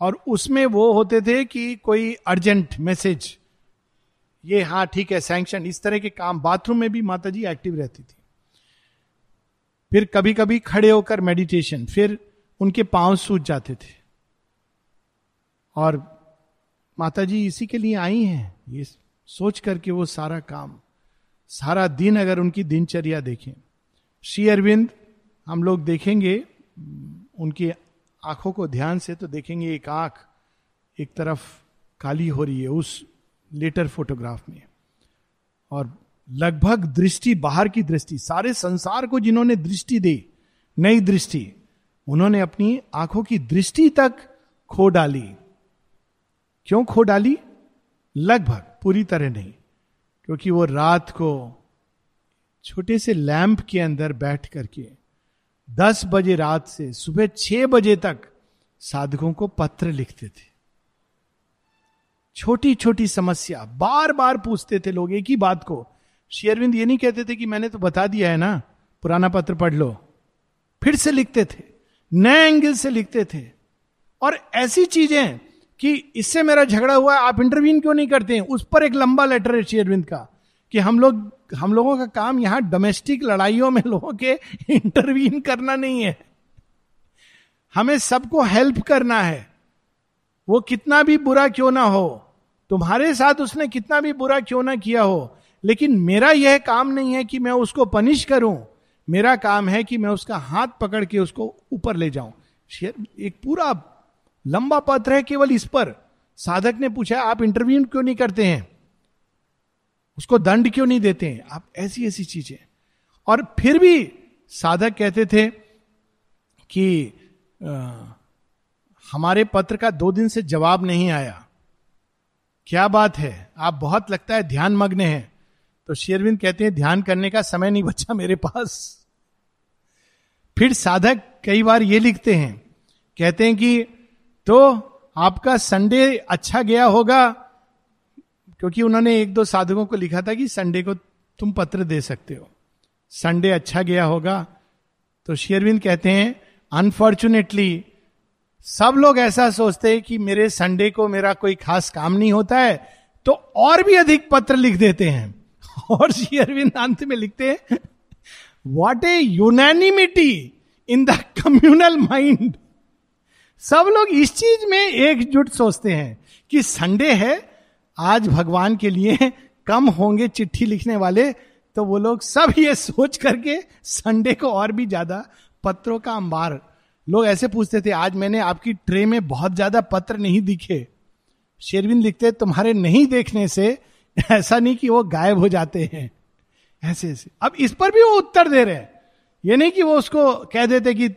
[0.00, 3.38] और उसमें वो होते थे कि कोई अर्जेंट मैसेज
[4.46, 7.76] ये हाँ ठीक है सैंक्शन इस तरह के काम बाथरूम में भी माता जी एक्टिव
[7.76, 8.14] रहती थी।
[9.92, 12.18] फिर कभी कभी खड़े होकर मेडिटेशन फिर
[12.60, 13.94] उनके पाँव सूझ जाते थे।
[15.76, 15.96] और
[16.98, 18.84] माता जी इसी के लिए आई हैं, ये
[19.28, 20.78] सोच करके वो सारा काम,
[21.50, 23.52] सारा दिन अगर उनकी दिनचर्या देखें।
[24.24, 24.88] श्री अरविंद,
[25.46, 26.36] हम लोग देखेंगे,
[27.38, 27.70] उनकी
[28.22, 30.26] आँखों को ध्यान से तो देखेंगे, एक आँख
[30.98, 31.42] एक तरफ़
[32.00, 33.04] काली हो रही है, उस
[33.52, 34.62] लेटर फोटोग्राफ में।
[35.70, 35.98] और
[36.30, 40.26] लगभग दृष्टि, बाहर की दृष्टि, सारे संसार को जिन्होंने दृष्टि दी,
[40.78, 41.52] नई दृष्टि,
[42.08, 44.14] उन्होंने अपनी आँखों की दृष्टि तक
[44.68, 45.34] खो डाली।
[46.66, 47.38] क्यों खो डाली?
[48.16, 49.52] लगभग, पूरी तरह नहीं,
[50.24, 51.52] क्योंकि वो रात को
[52.64, 54.90] छोटे से लैंप के अंदर बैठ करके
[55.70, 58.18] दस बजे रात से सुबह छह बजे तक
[58.80, 60.55] साधकों को पत्र लिखते थे।
[62.36, 65.86] छोटी छोटी समस्या। बार बार पूछते थे लोग एक ही बात को।
[66.32, 68.62] शेयरविंद ये नहीं कहते थे कि मैंने तो बता दिया है ना,
[69.02, 69.96] पुराना पत्र पढ़ लो।
[70.82, 71.62] फिर से लिखते थे,
[72.12, 73.42] नए एंगल से लिखते थे।
[74.22, 75.38] और ऐसी चीज़ें
[75.80, 78.40] कि इससे मेरा झगड़ा हुआ, आप इंटरव्यून क्यों नहीं करते हैं?
[78.40, 80.28] उस पर एक लंबा लेटर है शेयरविंद का,
[80.72, 84.32] कि हम लोग, हम लोगों का काम यहाँ डोमेस्टिक लड़ाइयों में लोगों के
[84.70, 86.16] इंटरवीन करना नहीं है।
[87.74, 89.46] हमें सबको हेल्प करना है।
[90.48, 92.22] वो कितना भी बुरा क्यों ना हो
[92.70, 97.12] तुम्हारे साथ उसने कितना भी बुरा क्यों ना किया हो लेकिन मेरा यह काम नहीं
[97.12, 98.66] है कि मैं उसको पनिश करूँ।
[99.10, 102.32] मेरा काम है कि मैं उसका हाथ पकड़ के उसको ऊपर ले जाऊँ।
[103.20, 103.82] एक पूरा
[104.46, 105.94] लंबा पत्र है केवल इस पर।
[106.36, 108.68] साधक ने पूछा आप इंटरव्यू क्यों नहीं करते हैं?
[110.18, 111.44] उसको दंड क्यों नहीं देते हैं?
[111.50, 112.58] आप ऐसी ऐसी चीज़ें।
[113.26, 114.12] और फिर भी
[114.48, 115.46] साधक कहते थे
[116.70, 117.12] कि
[117.64, 117.68] आ,
[119.12, 121.45] हमारे पत्र का दो दिन से जवाब नहीं आया।
[122.66, 123.50] क्या बात है?
[123.58, 125.32] आप बहुत लगता है ध्यान मग्न है।
[125.88, 128.98] तो शेरविंद कहते हैं, ध्यान करने का समय नहीं बचा मेरे पास।
[130.56, 132.56] फिर साधक कई बार ये लिखते हैं,
[133.18, 133.82] कहते हैं कि
[134.46, 134.58] तो
[135.16, 137.30] आपका संडे अच्छा गया होगा?
[138.60, 140.94] क्योंकि उन्होंने एक दो साधकों को लिखा था कि संडे को
[141.38, 142.48] तुम पत्र दे सकते हो।
[143.10, 144.46] संडे अच्छा गया होगा।
[145.26, 146.40] तो शेरविंद कहते हैं
[146.72, 147.84] अनफॉर्चुनेटली
[148.66, 152.58] सब लोग ऐसा सोचते हैं कि मेरे संडे को मेरा कोई खास काम नहीं होता
[152.58, 152.92] है
[153.24, 155.44] तो और भी अधिक पत्र लिख देते हैं।
[155.90, 157.78] और शेयरविंद अंत में लिखते हैं
[158.66, 160.52] what a unanimity
[160.88, 162.54] in the communal mind
[163.58, 167.50] सब लोग इस चीज़ में एकजुट सोचते हैं कि संडे है,
[167.98, 169.32] आज भगवान के लिए
[169.66, 171.32] कम होंगे चिट्ठी लिखने वाले
[171.76, 175.26] तो वो लोग सब ये सोच करके संडे को और भी ज़्यादा
[175.64, 176.75] पत्रों का अंबार
[177.08, 180.86] लोग ऐसे पूछते थे, आज मैंने आपकी ट्रे में बहुत ज़्यादा पत्र नहीं दिखे।
[181.62, 183.76] शेरविन लिखते, तुम्हारे नहीं देखने से
[184.30, 186.10] ऐसा नहीं कि वो गायब हो जाते हैं।
[186.82, 188.90] ऐसे ऐसे। अब इस पर भी वो उत्तर दे रहे हैं।
[189.44, 191.08] ये नहीं कि वो उसको कह देते कि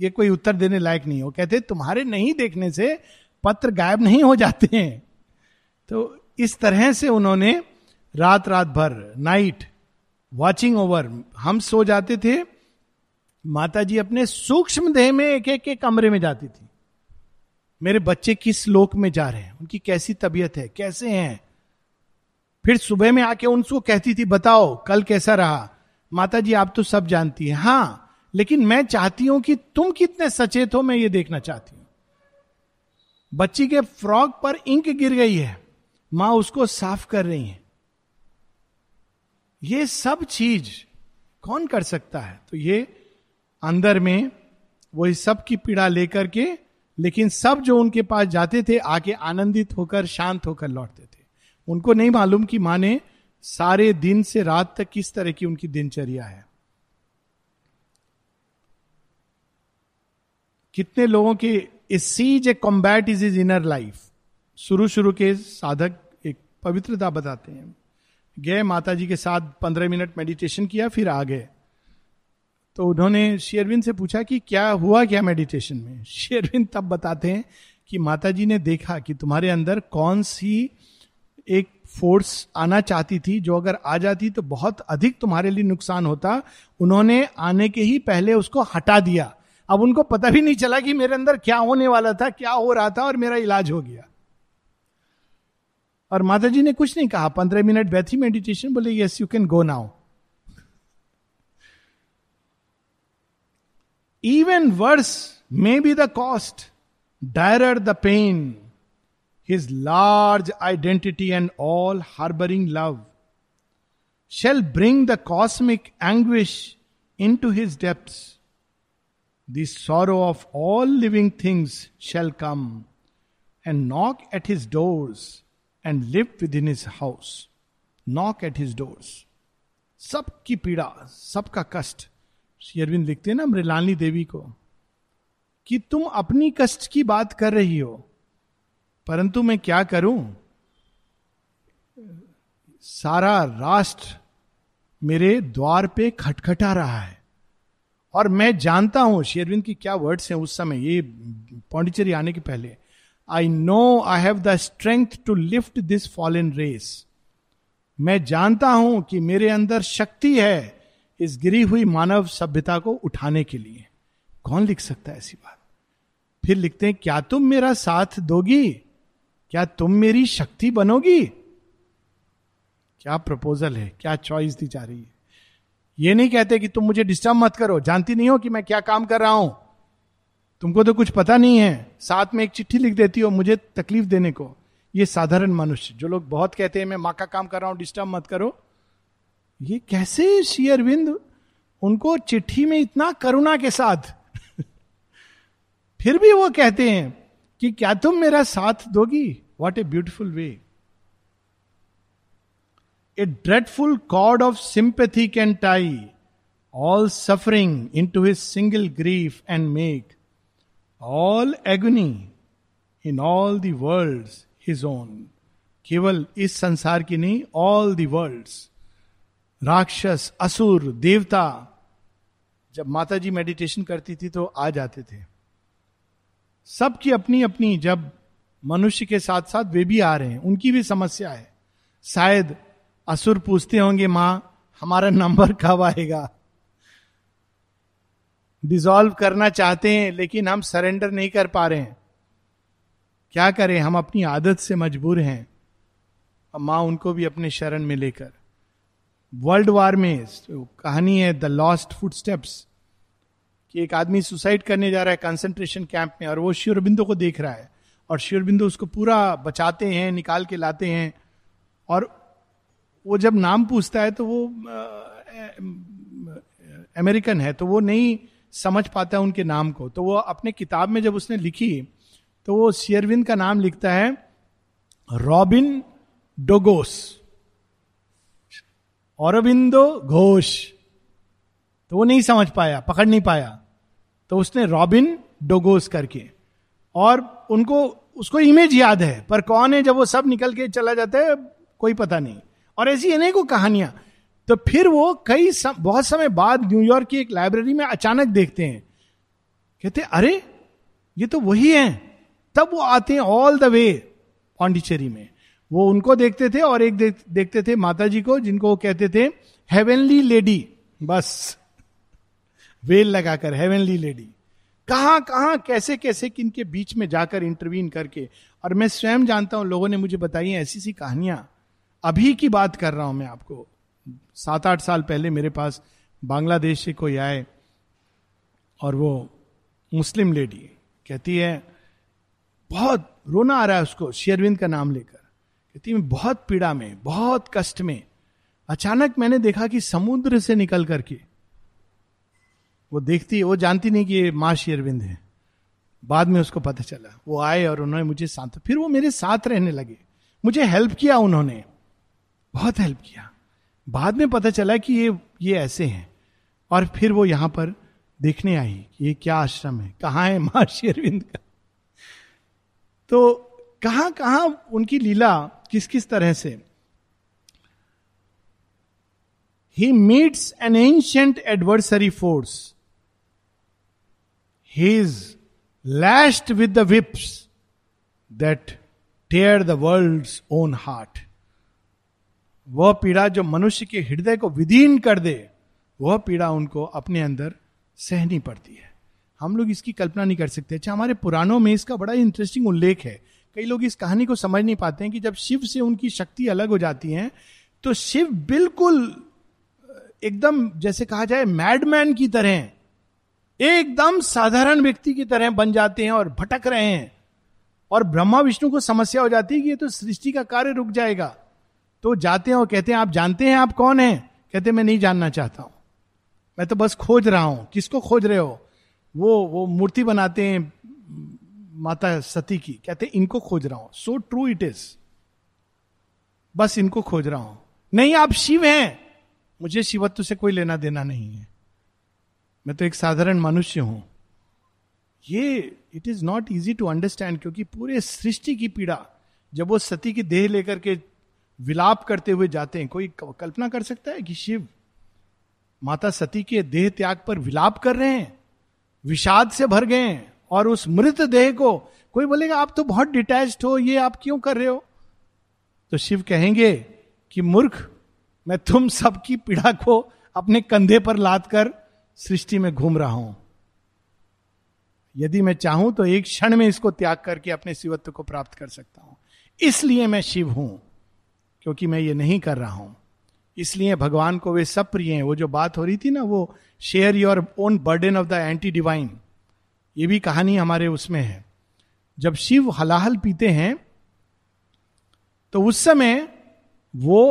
[0.00, 2.98] ये कोई उत्तर देने लायक नहीं हो। कहते, तुम्हारे नहीं देखने से
[3.44, 5.02] पत्र गायब नहीं हो जाते हैं।
[5.90, 7.52] तो इस तरह से उन्होंने
[8.14, 9.64] रात रात भर, नाइट
[10.32, 12.36] वॉचिंग ओवर हम सो जाते थे।
[13.46, 16.68] माता जी अपने सूक्ष्म देह में एक एक कमरे में जाती थी।
[17.82, 19.58] मेरे बच्चे किस लोक में जा रहे हैं?
[19.58, 20.68] उनकी कैसी तबीयत है?
[20.68, 21.40] कैसे हैं?
[22.66, 25.70] फिर सुबह में आके उनको कहती थी, बताओ, कल कैसा रहा?
[26.12, 30.30] माता जी आप तो सब जानती हैं। हाँ, लेकिन मैं चाहती हूँ कि तुम कितने
[30.30, 31.86] सचेत हो, मैं ये देखना चाहती हूँ।
[33.34, 35.66] बच्ची के फ्रॉक पर इंक गिर गई है।
[36.14, 37.60] माँ उसको साफ़ कर रही है।
[39.62, 40.70] ये सब चीज़
[41.42, 42.40] कौन कर सकता है?
[42.50, 42.97] तो ये
[43.62, 44.30] अंदर में
[44.94, 46.46] वो सब की पीड़ा लेकर के,
[46.98, 51.24] लेकिन सब जो उनके पास जाते थे, आके आनंदित होकर, शांत होकर लौटते थे।
[51.68, 53.00] उनको नहीं मालूम कि माँ ने
[53.42, 56.46] सारे दिन से रात तक किस तरह की उनकी दिनचर्या है।
[60.74, 61.68] कितने लोगों के
[61.98, 64.00] siege a combat is his inner life
[64.58, 67.76] शुरू शुरू के साधक एक पवित्रता बताते हैं।
[68.36, 71.48] गए माता जी के साथ पंद्रह मिनट मेडिटेशन किया, फिर आ गए।
[72.78, 76.04] तो उन्होंने शेरविन से पूछा कि क्या हुआ क्या मेडिटेशन में?
[76.04, 77.44] शेरविन तब बताते हैं
[77.88, 80.70] कि माता जी ने देखा कि तुम्हारे अंदर कौन सी
[81.48, 86.06] एक फोर्स आना चाहती थी, जो अगर आ जाती तो बहुत अधिक तुम्हारे लिए नुकसान
[86.06, 86.42] होता।
[86.80, 89.34] उन्होंने आने के ही पहले उसको हटा दिया।
[89.68, 92.72] अब उनको पता भी नहीं चला कि मेरे अंदर क्या होने वाला था, क्या हो
[92.72, 94.08] रहा था और मेरा इलाज हो गया।
[96.12, 99.46] और माता जी ने कुछ नहीं कहा। पंद्रह मिनट बैठी मेडिटेशन बोले yes you can
[99.46, 99.88] go now
[104.21, 106.69] Even worse may be the cost,
[107.21, 108.71] direr the pain,
[109.43, 112.99] his large identity and all harboring love
[114.27, 116.77] shall bring the cosmic anguish
[117.17, 118.39] into his depths.
[119.47, 122.85] The sorrow of all living things shall come
[123.65, 125.43] and knock at his doors
[125.83, 127.47] and live within his house.
[128.07, 129.25] Knock at his doors.
[129.99, 132.07] सबकी पीड़ा सबका कष्ट
[132.60, 134.40] शेरविंद लिखते हैं ना मृलानी देवी को,
[135.66, 137.94] कि तुम अपनी कष्ट की बात कर रही हो,
[139.06, 140.36] परंतु मैं क्या करूँ?
[142.84, 144.16] सारा राष्ट्र
[145.02, 147.16] मेरे द्वार पे खटखटा रहा है।
[148.14, 151.00] और मैं जानता हूँ शेरविंद की क्या वर्ड्स हैं उस समय, ये
[151.70, 152.76] पौंडिचेरी आने के पहले
[153.28, 157.06] I know I have the strength to lift this fallen race
[157.98, 160.77] मैं जानता हूँ कि मेरे अंदर शक्ति है
[161.20, 163.86] इस गिरी हुई मानव सभ्यता को उठाने के लिए।
[164.44, 165.58] कौन लिख सकता है ऐसी बात?
[166.46, 168.72] फिर लिखते हैं, क्या तुम मेरा साथ दोगी?
[169.50, 171.26] क्या तुम मेरी शक्ति बनोगी?
[173.00, 173.92] क्या प्रपोजल है?
[174.00, 175.14] क्या चॉइस दी जा रही है?
[175.98, 178.80] ये नहीं कहते कि तुम मुझे डिस्टर्ब मत करो। जानती नहीं हो कि मैं क्या
[178.80, 179.56] काम कर रहा हूँ।
[180.60, 184.06] तुमको तो कुछ पता नहीं है। साथ में एक चिट्ठी लिख देती हो मुझे तकलीफ़
[184.06, 184.56] देने को।
[184.94, 187.78] ये साधारण मनुष्य। जो लोग बहुत कहते हैं, मैं माँ का काम कर रहा हूँ
[187.78, 188.56] डिस्टर्ब मत करो।
[189.60, 191.18] ये कैसे शेयरविंद
[191.82, 193.96] उनको चिट्ठी में इतना करुणा के साथ?
[196.00, 197.28] फिर भी वो कहते हैं
[197.60, 199.42] कि क्या तुम मेरा साथ दोगी?
[199.60, 200.60] What a beautiful way
[203.18, 206.06] a dreadful cord of sympathy can tie
[206.74, 210.08] all suffering into his single grief and make
[211.02, 212.28] all agony
[213.04, 214.26] in all the world
[214.68, 215.26] his own
[215.86, 218.70] केवल इस संसार की नहीं ऑल दी वर्ल्ड्स
[219.64, 221.64] राक्षस, असुर, देवता,
[222.74, 225.24] जब माता जी मेडिटेशन करती थी तो आ जाते थे।
[226.64, 228.10] सबकी अपनी अपनी जब
[228.64, 231.52] मनुष्य के साथ साथ वे भी आ रहे हैं, उनकी भी समस्या है।
[232.02, 232.56] शायद
[233.08, 236.30] असुर पूछते होंगे, माँ, हमारा नंबर कब आएगा?
[238.64, 241.96] डिजॉल्व करना चाहते हैं, लेकिन हम सरेंडर नहीं कर पा रहे हैं।
[243.30, 243.80] क्या करें?
[243.80, 245.46] हम अपनी आदत से मजबूर हैं।
[246.60, 248.32] माँ उनको भी अपने शरण में लेकर।
[249.32, 252.66] वर्ल्ड वार में, कहानी है द लॉस्ट फुट स्टेप्स
[253.74, 257.14] कि एक आदमी सुसाइड करने जा रहा है कंसंट्रेशन कैंप में, और वो शिवरबिंदु को
[257.14, 257.70] देख रहा है।
[258.10, 261.12] और शिवरबिंदु उसको पूरा बचाते हैं, निकाल के लाते हैं,
[261.88, 262.08] और
[263.06, 264.46] वो जब नाम पूछता है तो वो
[266.96, 268.18] अमेरिकन है तो वो नहीं
[268.52, 271.70] समझ पाता उनके नाम को। तो वो अपने किताब में जब उसने लिखी
[272.48, 274.10] तो वो शेयरविंद का नाम लिखता है,
[275.10, 275.82] रॉबिन
[276.38, 277.17] डोगोस।
[279.18, 280.66] औरबिंदो घोष।
[281.90, 283.58] तो वो नहीं समझ पाया पकड़ नहीं पाया।
[284.30, 286.30] तो उसने रॉबिन डोगोस करके
[286.94, 287.84] और उनको
[288.16, 291.36] उसको इमेज याद है पर कौन है जब वो सब निकल के चला जाता है
[291.78, 292.38] कोई पता नहीं।
[292.78, 293.94] और ऐसी अनेकों कहानियाँ।
[294.48, 298.64] तो फिर वो कई सम, बहुत समय बाद न्यूयॉर्क की एक लाइब्रेरी में अचानक देखते
[298.64, 298.82] हैं।
[299.82, 300.42] कहते अरे
[301.18, 302.18] ये तो वही है।
[302.54, 303.92] तब वो आते हैं ऑल द वे
[304.58, 305.28] पांडिचेरी में।
[305.70, 309.08] वो उनको देखते थे और एक देख, देखते थे माता जी को जिनको वो कहते
[309.08, 309.24] थे
[309.70, 310.68] हेवनली लेडी
[311.00, 311.58] बस।
[312.82, 314.28] वेल लगाकर हेवनली लेडी
[314.88, 318.28] कहाँ कहाँ कैसे कैसे किन के बीच में जाकर इंटरवीन करके।
[318.64, 321.48] और मैं स्वयं जानता हूँ लोगों ने मुझे बताई ऐसी सी कहानियाँ।
[322.04, 323.66] अभी की बात कर रहा हूँ मैं आपको।
[324.34, 325.80] सात आठ साल पहले मेरे पास
[326.22, 327.44] बांग्लादेश से कोई आए
[328.80, 329.28] और वो
[329.92, 330.70] मुस्लिम लेडी
[331.06, 331.62] कहती है
[332.70, 335.17] बहुत रोना आ रहा है उसको शेरविंद का नाम लेकर।
[335.78, 338.02] कहती मैं, बहुत पीड़ा में, बहुत कष्ट में।
[338.68, 341.20] अचानक मैंने देखा कि समुद्र से निकल करके,
[342.92, 345.18] वो देखती, वो जानती नहीं कि ये माँ शेरविंद है।
[346.04, 349.38] बाद में उसको पता चला, वो आए और उन्होंने मुझे साथ फिर वो मेरे साथ
[349.46, 349.96] रहने लगे।
[350.44, 351.64] मुझे हेल्प किया उन्होंने,
[352.54, 353.30] बहुत हेल्प किया।
[353.88, 356.12] बाद में पता चला कि ये ये ऐसे हैं।
[356.70, 357.74] और फिर वो यहाँ पर
[358.22, 361.38] देखने आई कि ये क्या आश्रम है, कहाँ है माँ अरविंद का।
[363.08, 363.44] तो
[363.82, 366.64] कहाँ कहाँ उनकी लीला किस किस तरह से?
[369.78, 372.74] He meets an ancient adversary force
[374.76, 375.34] he is
[375.86, 377.48] lashed with the whips
[378.32, 378.78] that
[379.30, 381.18] tear the world own heart
[382.68, 385.50] वह पीड़ा जो मनुष्य के हृदय को विदीन कर दे,
[386.00, 387.54] वह पीड़ा उनको अपने अंदर
[387.96, 388.92] सहनी पड़ती है।
[389.40, 393.04] हम लोग इसकी कल्पना नहीं कर सकते। अच्छा हमारे पुराणों में इसका बड़ा इंटरेस्टिंग उल्लेख
[393.04, 393.22] है।
[393.58, 396.46] कई लोग इस कहानी को समझ नहीं पाते हैं कि जब शिव से उनकी शक्ति
[396.46, 397.30] अलग हो जाती है
[397.84, 399.14] तो शिव बिल्कुल,
[400.22, 402.68] एकदम जैसे कहा जाए मैडमैन की तरह
[403.60, 407.10] एकदम साधारण व्यक्ति की तरह बन जाते हैं और भटक रहे हैं।
[407.90, 410.90] और ब्रह्मा विष्णु को समस्या हो जाती है कि ये तो सृष्टि का कार्य रुक
[410.90, 411.26] जाएगा।
[412.04, 414.30] तो जाते हैं और कहते हैं, आप जानते हैं आप कौन हैं?
[414.52, 415.72] कहते मैं नहीं जानना चाहता हूँ।
[416.58, 418.58] मैं तो बस खोज रहा हूँ। किसको खोज रहे हो?
[419.14, 420.72] वो वो मूर्ति बनाते हैं
[421.78, 424.96] माता सती की, कहते, इनको खोज रहा हूँ। सो ट्रू इट इज़
[426.56, 427.58] बस इनको खोज रहा हूँ।
[427.94, 428.98] नहीं, आप शिव हैं।
[429.62, 431.48] मुझे शिवत्व से कोई लेना देना नहीं है।
[432.66, 434.02] मैं तो एक साधारण मनुष्य हूँ।
[435.30, 439.06] ये it is not easy to understand क्योंकि पूरे सृष्टि की पीड़ा,
[439.54, 441.00] जब वो सती की देह लेकर के
[441.60, 444.68] विलाप करते हुए जाते हैं, कोई कल्पना कर सकता है कि शिव
[445.84, 448.38] माता सती के देह त्याग पर विलाप कर रहे हैं?
[449.06, 450.37] विषाद से भर गए हैं?
[450.50, 451.76] और उस मृत देह को
[452.14, 454.84] कोई बोलेगा, आप तो बहुत डिटैच हो, ये आप क्यों कर रहे हो?
[455.92, 456.74] तो शिव कहेंगे
[457.32, 457.88] कि, मूर्ख,
[458.46, 460.00] मैं तुम सबकी पीड़ा को
[460.36, 461.72] अपने कंधे पर लाद कर
[462.18, 463.36] सृष्टि में घूम रहा हूँ।
[465.14, 468.68] यदि मैं चाहूँ तो एक क्षण में इसको त्याग करके अपने शिवत्व को प्राप्त कर
[468.68, 469.16] सकता हूँ।
[469.60, 470.80] इसलिए मैं शिव हूँ,
[471.62, 472.94] क्योंकि मैं ये नहीं कर रहा हूँ।
[473.56, 476.54] इसलिए भगवान को वे सब प्रिय हैं। वो जो बात हो रही थी ना, वो
[476.80, 479.10] share your own burden of the anti divine
[479.98, 481.44] ये भी कहानी हमारे उसमें है।
[482.18, 483.76] जब शिव हलाहल पीते हैं
[485.52, 486.28] तो उस समय
[486.96, 487.24] वो,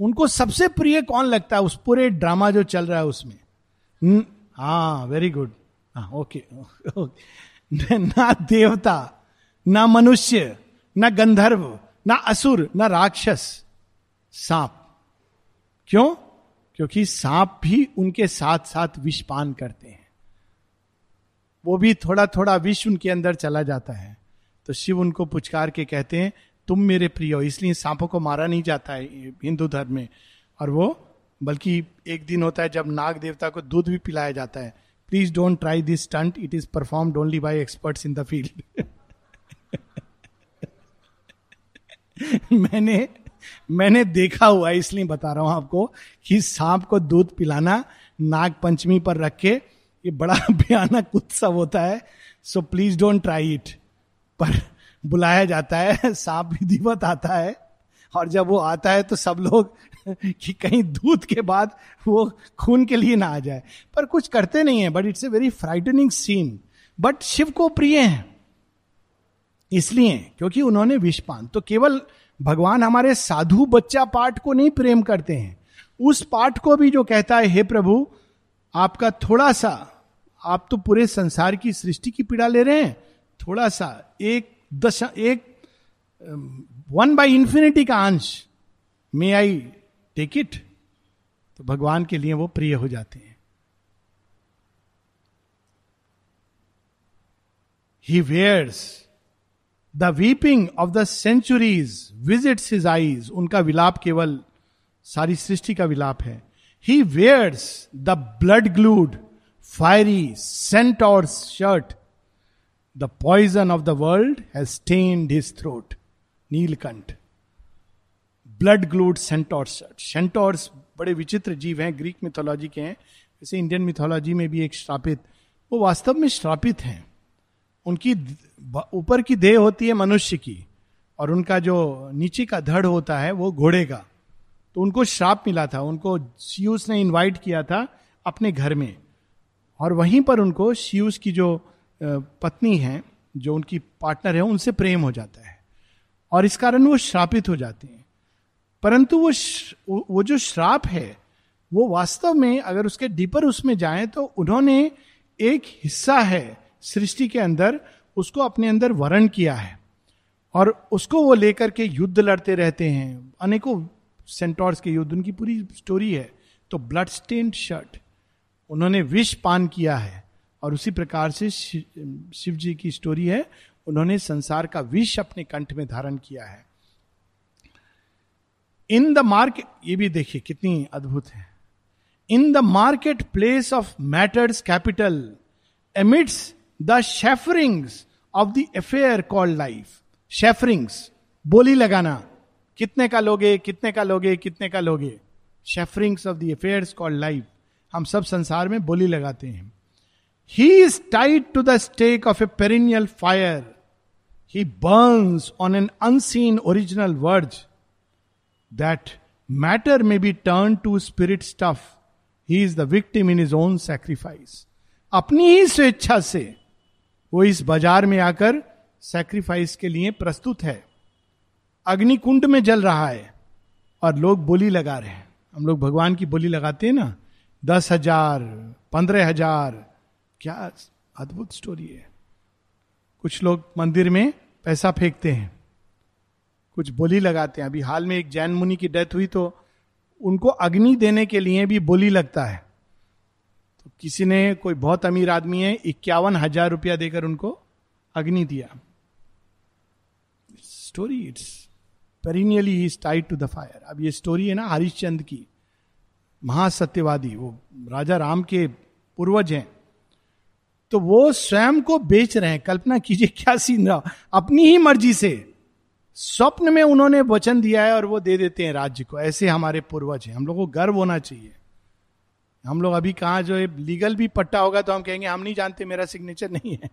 [0.00, 1.62] उनको सबसे प्रिय कौन लगता है?
[1.62, 3.38] उस पूरे ड्रामा जो चल रहा है उसमें।
[4.54, 5.52] हा वेरी गुड
[5.96, 6.44] हाँ ओके
[7.98, 9.12] ना देवता,
[9.68, 10.58] ना मनुष्य,
[10.96, 13.64] ना गंधर्व, ना असुर, ना राक्षस,
[14.32, 14.98] सांप।
[15.86, 16.14] क्यों?
[16.74, 20.01] क्योंकि सांप भी उनके साथ साथ विषपान करते हैं।
[21.64, 24.16] वो भी थोड़ा थोड़ा विष उनके अंदर चला जाता है।
[24.66, 26.32] तो शिव उनको पुचकार के कहते हैं,
[26.68, 29.04] तुम मेरे प्रिय हो। इसलिए सांपों को मारा नहीं जाता है
[29.44, 30.08] हिंदू धर्म में।
[30.60, 31.08] और वो,
[31.42, 34.74] बल्कि एक दिन होता है जब नाग देवता को दूध भी पिलाया जाता है।
[35.08, 38.84] Please don't try this stunt it is performed only by experts in the field
[42.52, 43.08] मैंने
[43.70, 45.84] मैंने देखा हुआ इसलिए बता रहा हूँ आपको
[46.26, 47.84] कि सांप को दूध पिलाना
[48.20, 49.60] नाग पंचमी पर रख के
[50.04, 52.00] ये बड़ा भयानक उत्सव होता है
[52.42, 53.68] so please don't try it
[54.40, 54.60] पर
[55.04, 57.54] बुलाया जाता है, सांप विधिवत आता है,
[58.14, 59.74] और जब वो आता है तो सब लोग
[60.24, 61.70] कि कहीं दूध के बाद
[62.06, 63.62] वो खून के लिए ना आ जाए।
[63.94, 66.58] पर कुछ करते नहीं है but it's a very frightening scene
[66.98, 68.24] but Shiva को प्रिय है,
[69.72, 72.00] इसलिए क्योंकि उन्होंने विषपान। तो केवल
[72.40, 75.56] भगवान हमारे साधु बच्चा पाठ को नहीं प्रेम करते हैं।
[76.00, 78.06] उस पाठ को भी जो कहता है, हे प्रभु
[78.74, 79.70] आपका थोड़ा सा,
[80.42, 82.96] आप तो पूरे संसार की सृष्टि की पीड़ा ले रहे हैं,
[83.40, 85.44] थोड़ा सा, एक दशा, एक
[86.90, 88.46] वन बाई इंफिनिटी का अंश
[89.14, 89.58] मे आई
[90.16, 90.56] टेक इट
[91.58, 93.36] तो भगवान के लिए वो प्रिय हो जाते हैं।
[98.06, 99.06] He wears
[99.94, 104.38] the weeping of the centuries visits his eyes उनका विलाप केवल
[105.06, 106.51] सारी सृष्टि का विलाप है।
[106.88, 109.16] He wears the blood glued
[109.64, 110.34] fiery
[111.02, 111.92] centaur shirt
[112.96, 115.94] the poison of the world has stained his throat
[116.50, 117.16] Neelkanth
[118.58, 124.34] blood glued centaurs centaurs बड़े विचित्र जीव हैं ग्रीक मिथोलॉजी के हैं। जैसे इंडियन मिथोलॉजी
[124.34, 125.18] में भी एक श्रापित
[125.72, 127.04] वो वास्तव में श्रापित हैं।
[127.86, 128.12] उनकी
[128.94, 130.66] ऊपर की देह होती है मनुष्य की,
[131.18, 134.04] और उनका जो नीचे का धड़ होता है, वो घोड़े का।
[134.74, 137.88] तो उनको श्राप मिला था, उनको शियूस ने इनवाइट किया था
[138.26, 138.96] अपने घर में।
[139.80, 143.02] और वहीं पर उनको शियूस की जो पत्नी है,
[143.36, 145.58] जो उनकी पार्टनर है, उनसे प्रेम हो जाता है।
[146.32, 148.04] और इस कारण वो श्रापित हो जाते हैं।
[148.82, 149.32] परंतु वो
[150.10, 151.16] वो जो श्राप है,
[151.74, 154.90] वो वास्तव में अगर उसके डीपर उसमें जाए तो उन्होंने
[155.40, 157.80] एक हिस्सा है सृष्टि के अंदर,
[158.16, 159.80] उसको अपने अंदर वर्ण किया है।
[160.54, 163.86] और उसको वो लेकर के युद्ध लड़ते रहते हैं। अनेकों
[164.26, 166.30] सेंटोर्स के युद्ध, उनकी पूरी स्टोरी है।
[166.70, 167.96] तो ब्लड स्टेन्ड शर्ट
[168.70, 170.22] उन्होंने विष पान किया है
[170.62, 173.44] और उसी प्रकार से शिव जी की स्टोरी है।
[173.86, 176.64] उन्होंने संसार का विष अपने कंठ में धारण किया है।
[178.90, 181.46] इन द मार्केट ये भी देखिए कितनी अद्भुत है।
[182.30, 185.36] In the market place of matter's capital
[185.96, 191.10] emits the sufferings of the affair called life sufferings
[191.44, 192.22] बोली लगाना।
[192.82, 195.18] कितने का लोगे, कितने का लोगे, कितने का लोगे?
[195.66, 197.44] Sufferings of the affairs called life
[197.92, 199.72] हम सब संसार में बोली लगाते हैं।
[200.52, 203.64] He is tied to the stake of a perennial fire
[204.54, 207.64] he burns on an unseen original words
[208.72, 209.10] that
[209.48, 211.88] matter may be turn to spirit stuff
[212.48, 214.66] he is the victim in his own sacrifice
[215.12, 216.54] अपनी ही स्वेच्छा से
[217.32, 218.62] वो इस बाज़ार में आकर
[219.02, 220.82] sacrifice के लिए प्रस्तुत है।
[221.86, 223.32] अग्निकुंड में जल रहा है
[224.02, 227.14] और लोग बोली लगा रहे हैं। हम लोग भगवान की बोली लगाते हैं ना,
[227.62, 228.40] दस हज़ार,
[228.92, 229.72] पंद्रह हज़ार,
[230.40, 230.70] क्या
[231.16, 232.10] अद्भुत स्टोरी है।
[233.24, 234.32] कुछ लोग मंदिर में
[234.64, 235.50] पैसा फेंकते हैं,
[236.76, 239.52] कुछ बोली लगाते हैं। अभी हाल में एक जैन मुनि की डेथ हुई तो
[240.20, 242.56] उनको अग्नि देने के लिए भी बोली लगता है।
[243.78, 247.58] तो किसी ने, कोई बहुत अमीर आदमी है, इक्यावन हज़ार रुपया देकर उनको
[248.14, 248.78] अग्नि दिया।
[250.58, 251.68] Story its
[252.24, 255.46] perennially is tied to the fire अब ये स्टोरी है ना हरिश्चंद की,
[256.44, 257.58] महासत्यवादी, वो
[257.88, 258.66] राजा राम के
[259.18, 259.66] पूर्वज हैं।
[260.90, 265.12] तो वो स्वयं को बेच रहे हैं। कल्पना कीजिए क्या सीन रहा। अपनी ही मर्ज़ी
[265.14, 265.54] से
[266.14, 269.80] स्वप्न में उन्होंने वचन दिया है और वो दे देते हैं राज्य को। ऐसे हमारे
[269.80, 271.52] पूर्वज हैं। हम लोग को गर्व होना चाहिए।
[272.64, 275.84] हम लोग अभी कहा जो लीगल भी पट्टा होगा तो हम कहेंगे, हम नहीं जानते,
[275.84, 276.90] मेरा सिग्नेचर नहीं है।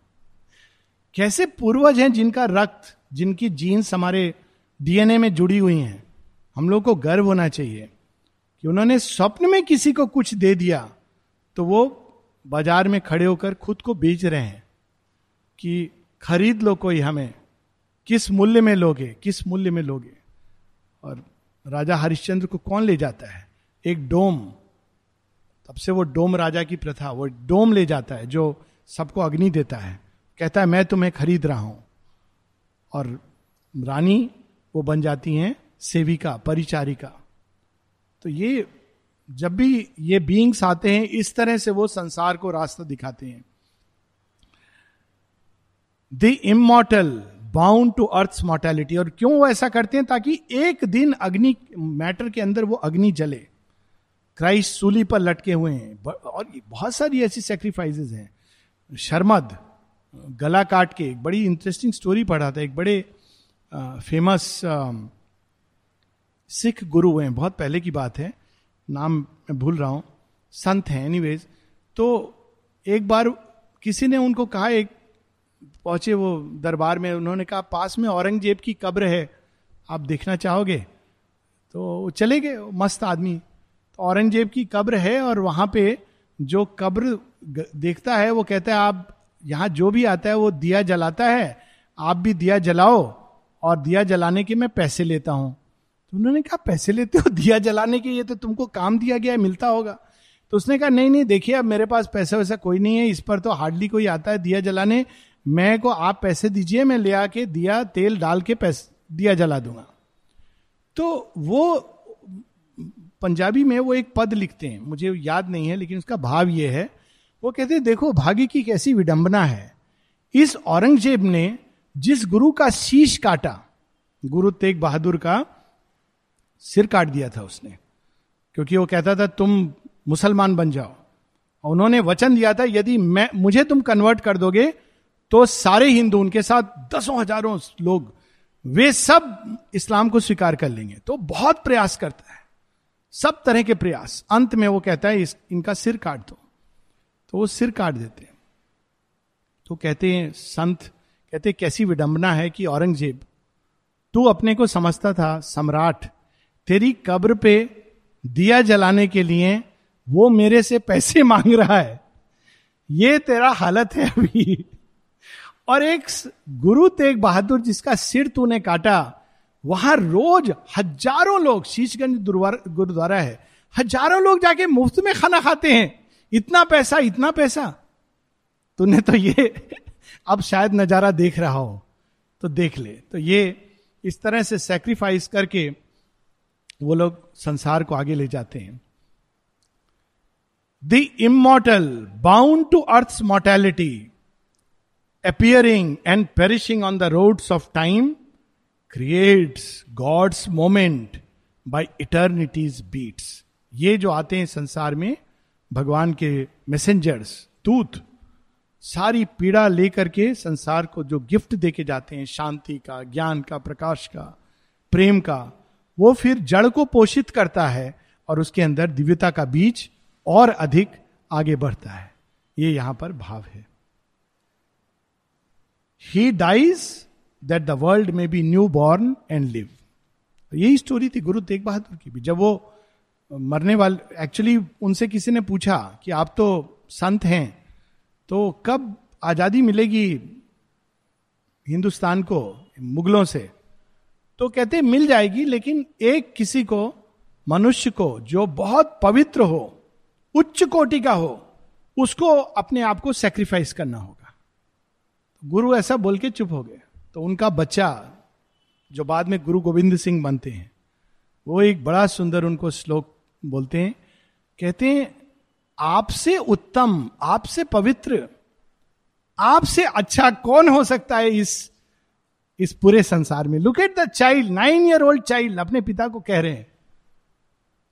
[1.16, 4.34] कैसे पूर्वज हैं जिनका रक्त, जिनकी जीन्स हमारे
[4.80, 6.04] डीएनए में जुड़ी हुई हैं।
[6.56, 7.90] हम लोग को गर्व होना चाहिए
[8.64, 10.90] कि उन्होंने स्वप्न में किसी को कुछ दे दिया
[11.58, 11.86] तो वो
[12.46, 14.64] बाज़ार में खड़े होकर खुद को बेच रहे हैं
[15.60, 15.90] कि
[16.22, 17.34] खरीद लो कोई हमें,
[18.08, 20.12] किस मूल्य में लोगे, किस मूल्य में लोगे।
[21.04, 21.24] और
[21.66, 23.48] राजा हरिश्चंद्र को कौन ले जाता है?
[23.86, 24.40] एक डोम।
[25.70, 28.56] तब से वो डोम राजा की प्रथा, वो डोम ले जाता है जो
[28.90, 30.00] सबको अग्नि देता है।
[30.40, 31.84] कहता है, मैं तुम्हें खरीद रहा हूँ।
[32.92, 33.08] और
[33.74, 34.30] रानी
[34.76, 37.28] वो बन जाती हैं सेविका, परिचारिका।
[38.22, 38.68] तो ये,
[39.32, 43.46] जब भी ये बींग्स आते हैं, इस तरह से वो संसार को रास्ता दिखाते हैं।
[46.14, 50.06] The immortal bound to earth mortality और क्यों वो ऐसा करते हैं?
[50.06, 53.48] ताकि एक दिन अग्नि मैटर के अंदर वो अग्नि जले।
[54.38, 58.30] क्राइस्ट सूली पर लटके हुए हैं। और बहुत सारी ऐसी सेक्रीफाइसेस हैं।
[58.98, 59.58] शर्मद,
[60.16, 63.06] गला काट के, एक बड़ी इंटरेस्टिंग स्टोरी पढ़ा था एक बड़े
[63.72, 64.62] फ़ेमस
[66.50, 68.34] सिख गुरु हैं। बहुत पहले की बात है।
[68.88, 70.04] नाम मैं भूल रहा हूँ।
[70.54, 71.46] संत हैं। एनीवेज
[71.98, 72.06] तो
[72.86, 73.30] एक बार
[73.84, 74.90] किसी ने उनको कहा, एक
[75.86, 79.30] पहुँचे वो दरबार में, उन्होंने कहा, पास में औरंगज़ेब की कब्र है।
[79.90, 80.78] आप देखना चाहोगे?
[81.76, 85.98] तो चले गए। मस्त आदमी। तो औरंगज़ेब की कब्र है और वहाँ पे
[86.40, 87.18] जो कब्र
[87.76, 89.16] देखता है, वो कहता है, आप
[89.46, 91.58] यहाँ जो भी आता है, वो दिया जलाता है।
[91.98, 93.29] आप भी दिया जलाओ।
[93.64, 95.56] और दिया जलाने के मैं पैसे लेता हूँ।
[96.12, 97.30] तो उन्होंने कहा, पैसे लेते हो?
[97.30, 100.00] दिया जलाने के ये तो तुमको काम दिया गया है, मिलता होगा।
[100.52, 103.20] तो उसने कहा, नहीं नहीं, देखिए, अब मेरे पास पैसा वैसा कोई नहीं है, इस
[103.20, 105.06] पर तो हार्डली कोई आता है दिया जलाने।
[105.48, 109.60] मैं को आप पैसे दीजिए, मैं ले आके दिया, तेल डाल के पैसे, दिया जला
[109.60, 109.86] दूँगा।
[110.96, 111.78] तो वो
[113.22, 116.68] पंजाबी में वो एक पद लिखते हैं, मुझे याद नहीं है, लेकिन उसका भाव ये
[116.68, 116.90] है।
[117.44, 119.74] वो कहते हैं, देखो, भाग्य की कैसी विडंबना है।
[120.34, 121.58] इस औरंगज़ेब ने
[121.96, 123.60] जिस गुरु का शीश काटा
[124.24, 125.46] गुरु तेग बहादुर का
[126.64, 127.78] सिर काट दिया था उसने
[128.58, 129.74] क्योंकि वो कहता था तुम
[130.08, 130.96] मुसलमान बन जाओ।
[131.64, 134.68] और उन्होंने वचन दिया था यदि मैं मुझे तुम कन्वर्ट कर दोगे
[135.32, 136.64] तो सारे हिंदू उनके साथ
[136.94, 138.14] दसों हज़ारों लोग
[138.66, 142.40] वे सब इस्लाम को स्वीकार कर लेंगे। तो बहुत प्रयास करता है।
[143.14, 146.38] सब तरह के प्रयास। अंत में वो कहता है इस, इनका सिर काट दो।
[147.34, 148.34] तो वो सिर काट देते हैं।
[149.68, 150.92] तो कहते हैं संत
[151.34, 153.20] कहते कैसी विडंबना है कि औरंगज़ेब,
[154.14, 156.06] तू अपने को समझता था, सम्राट,
[156.68, 157.70] तेरी कब्र पे
[158.24, 159.62] दिया जलाने के लिए
[160.08, 162.00] वो मेरे से पैसे मांग रहा है।
[162.90, 164.66] ये तेरा हालत है अभी।
[165.68, 166.06] और एक
[166.60, 168.98] गुरु तेग बहादुर जिसका सिर तूने काटा,
[169.64, 172.18] वहाँ रोज हज़ारों लोग, शीशगंज
[172.70, 173.40] गुरुद्वारा है,
[173.76, 176.00] हज़ारों लोग जाके मुफ़्त में खाना खाते हैं।
[176.32, 177.68] इतना पैसा इतना पैसा।
[178.80, 179.54] तूने तो ये
[180.30, 181.86] अब शायद नज़ारा देख रहा हो
[182.44, 183.42] तो देख ले। तो ये
[184.04, 185.70] इस तरह से सेक्रीफाइस करके
[186.82, 188.80] वो लोग संसार को आगे ले जाते हैं।
[190.84, 191.88] The immortal
[192.24, 193.92] bound to earth mortality
[195.24, 198.14] appearing and perishing on the roads of time
[198.94, 201.22] creates God's moment
[201.66, 205.16] by eternity's beats ये जो आते हैं संसार में,
[205.72, 207.34] भगवान के मैसेंजर्स
[207.66, 208.02] दूत
[208.82, 213.58] सारी पीड़ा लेकर के संसार को जो गिफ्ट देके जाते हैं, शांति का, ज्ञान का,
[213.58, 214.38] प्रकाश का,
[214.92, 215.52] प्रेम का,
[216.00, 218.00] वो फिर जड़ को पोषित करता है
[218.30, 219.90] और उसके अंदर दिव्यता का बीज
[220.28, 220.90] और अधिक
[221.32, 222.14] आगे बढ़ता है।
[222.60, 223.68] ये यहाँ पर भाव है।
[226.14, 227.06] He dies
[227.44, 229.70] that the world may be new born and live
[230.54, 232.74] यही स्टोरी थी गुरु तेग बहादुर की भी। जब वो
[233.32, 237.59] मरने वाले एक्चुअली उनसे किसी ने पूछा कि आप तो संत हैं
[238.30, 240.22] तो कब आज़ादी मिलेगी
[241.68, 243.52] हिंदुस्तान को, मुगलों से?
[244.40, 246.94] तो कहते मिल जाएगी, लेकिन एक किसी को,
[247.50, 249.84] मनुष्य को, जो बहुत पवित्र हो,
[250.36, 251.46] उच्च कोटि का हो,
[251.98, 254.34] उसको अपने आप को सेक्रीफाइस करना होगा।
[255.46, 256.82] गुरु ऐसा बोल के चुप हो गए।
[257.14, 258.12] तो उनका बच्चा,
[258.92, 260.72] जो बाद में गुरु गोविंद सिंह बनते हैं,
[261.48, 263.16] वो एक बड़ा सुंदर उनको श्लोक
[263.46, 263.96] बोलते हैं,
[264.60, 265.19] कहते हैं
[265.80, 268.28] आपसे उत्तम, आपसे पवित्र,
[269.40, 271.72] आपसे अच्छा कौन हो सकता है इस
[272.60, 273.60] इस पूरे संसार में?
[273.60, 276.68] Look at the child nine year old child अपने पिता को कह रहे हैं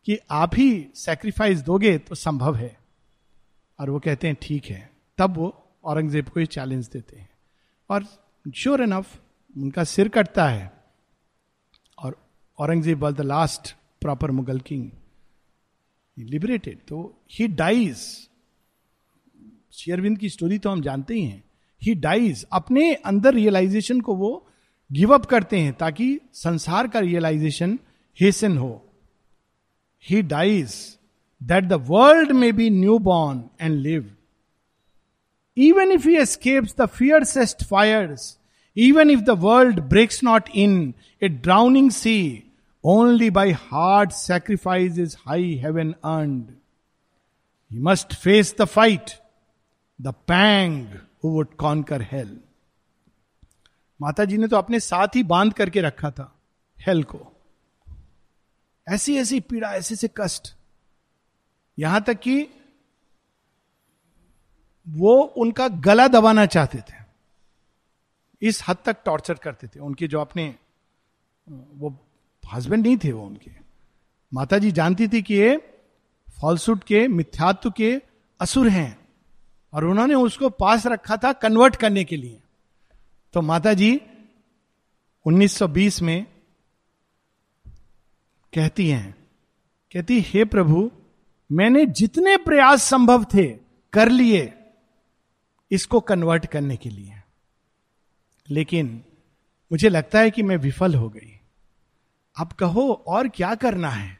[0.05, 2.77] कि आप ही सेक्रीफाइस दोगे तो संभव है।
[3.79, 7.29] और वो कहते हैं, ठीक है। तब वो औरंगज़ेब को ही चैलेंज देते हैं।
[7.89, 8.05] और
[8.55, 9.19] श्योर एनफ
[9.57, 10.71] उनका सिर कटता है।
[11.99, 12.17] और
[12.57, 14.91] Aurangzeb was the last proper Mughal king
[16.17, 17.01] liberated तो
[17.31, 17.97] ही डाइज
[19.71, 21.43] शेयरविंद की स्टोरी तो हम जानते ही हैं.
[21.81, 24.47] ही डाइज अपने अंदर रियलाइजेशन को वो
[24.91, 27.77] गिव अप करते हैं ताकि संसार का रियलाइजेशन
[28.19, 28.83] हेसन हो.
[30.05, 30.73] He dies
[31.41, 34.11] that the world may be new born and live
[35.57, 38.37] even if he escapes the fiercest fires
[38.77, 40.93] even if the world breaks not in
[41.23, 42.43] a drowning sea
[42.89, 46.55] only by hard sacrifice is high heaven earned
[47.71, 49.11] he must face the fight
[50.01, 50.87] the pang
[51.25, 52.41] would conquer hell
[54.01, 56.39] Mata ji ने तो अपने साथ ही बाँध करके रखा था
[56.79, 57.33] hello को।
[58.89, 60.55] ऐसी ऐसी पीड़ा, ऐसे ऐसे कष्ट।
[61.79, 62.49] यहाँ तक कि
[64.89, 66.95] वो उनका गला दबाना चाहते थे।
[68.41, 70.55] इस हद तक टॉर्चर करते थे। उनके जो अपने,
[71.49, 72.06] वो
[72.53, 73.51] हस्बैंड नहीं थे वो उनके।
[74.33, 75.73] माता जी जानती थी कि ये
[76.41, 78.01] फॉल्सूट के, मिथ्यात्व के
[78.39, 78.99] असुर हैं
[79.73, 82.41] और उन्होंने उसको पास रखा था कन्वर्ट करने के लिए।
[83.33, 84.01] तो माता जी
[85.25, 86.25] 1920 में
[88.53, 89.27] कहती हैं,
[89.93, 90.91] कहती, हे प्रभु,
[91.51, 93.57] मैंने जितने प्रयास संभव थे
[93.93, 94.53] कर लिए
[95.71, 97.13] इसको कन्वर्ट करने के लिए।
[98.49, 99.03] लेकिन
[99.71, 101.36] मुझे लगता है कि मैं विफल हो गई।
[102.37, 104.17] अब कहो, और क्या करना है?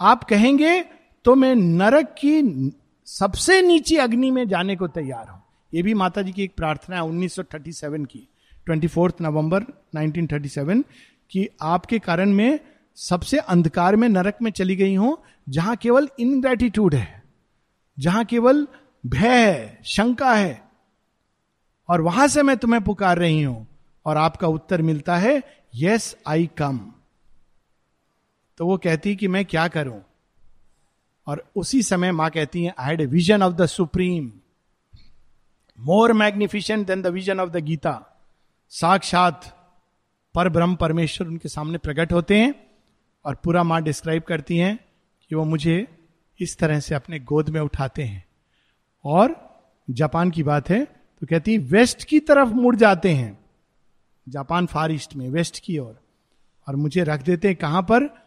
[0.00, 0.80] आप कहेंगे
[1.24, 2.72] तो मैं नरक की
[3.06, 6.96] सबसे नीचे अग्नि में जाने को तैयार हूँ। यह भी माता जी की एक प्रार्थना
[6.96, 8.28] है 1937 की,
[8.66, 9.64] ट्वेंटी फोर्थ नवंबर
[9.94, 10.82] 1937
[11.30, 12.58] कि आपके कारण में
[12.98, 15.16] सबसे अंधकार में नरक में चली गई हूँ,
[15.46, 17.22] जहाँ केवल इनग्रेटिट्यूड है,
[17.98, 18.66] जहाँ केवल
[19.04, 20.62] भय है, शंका है,
[21.88, 23.66] और वहाँ से मैं तुम्हें पुकार रही हूँ,
[24.06, 25.42] और आपका उत्तर मिलता है
[25.74, 26.80] यस आई कम
[28.56, 30.02] तो वो कहती है कि मैं क्या करूँ?
[31.26, 34.32] और उसी समय माँ कहती है I had vision of the supreme
[35.80, 38.22] more magnificent than the vision of the Gita
[38.68, 39.52] साक्षात
[40.34, 42.66] पर ब्रह्म परमेश्वर उनके सामने प्रकट होते हैं
[43.24, 44.78] और पूरा माँ डिस्क्राइब करती हैं
[45.28, 45.98] कि वो मुझे
[46.40, 48.24] इस तरह से अपने गोद में उठाते हैं।
[49.04, 49.46] और
[49.90, 50.84] जापान की बात है
[51.20, 53.44] तो कहती है वेस्ट की तरफ़ मुड़ जाते हैं।
[54.28, 56.00] जापान फार ईस्ट में वेस्ट की ओर। और,
[56.68, 58.25] और मुझे रख देते हैं कहाँ पर?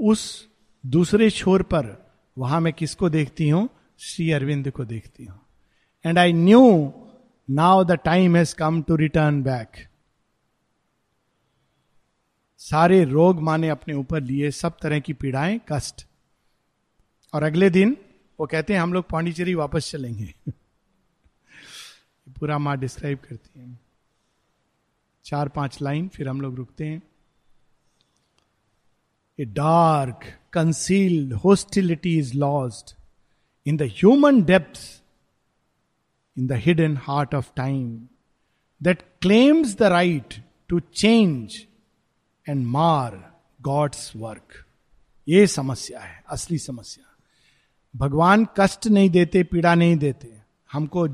[0.00, 0.48] उस
[0.86, 3.68] दूसरे छोर पर, वहाँ मैं किसको देखती हूँ?
[3.98, 5.40] श्री अरविंद को देखती हूँ।
[6.06, 6.92] And I knew
[7.50, 9.88] now the time has come to return back
[12.58, 16.06] सारे रोग माने अपने ऊपर लिए, सब तरह की पीड़ाएँ, कष्ट।
[17.34, 17.96] और अगले दिन,
[18.40, 20.34] वो कहते हैं, हम लोग पांडिचेरी वापस चलेंगे।
[22.40, 23.78] पूरा माँ डिस्क्राइब करती है।
[25.24, 27.02] चार पाँच लाइन, फिर हम लोग रुकते हैं।
[29.38, 32.94] A dark concealed hostility is lost
[33.66, 34.78] in the human depth
[36.36, 38.08] in the hidden heart of time
[38.80, 40.34] that claims the right
[40.68, 41.56] to change
[42.46, 43.16] and mar
[43.60, 44.64] God's work
[45.26, 47.04] ये समस्या है, असली समस्या।
[47.94, 50.28] भगवान कष्ट नहीं देते, पीड़ा नहीं देते,
[50.70, 51.06] हमको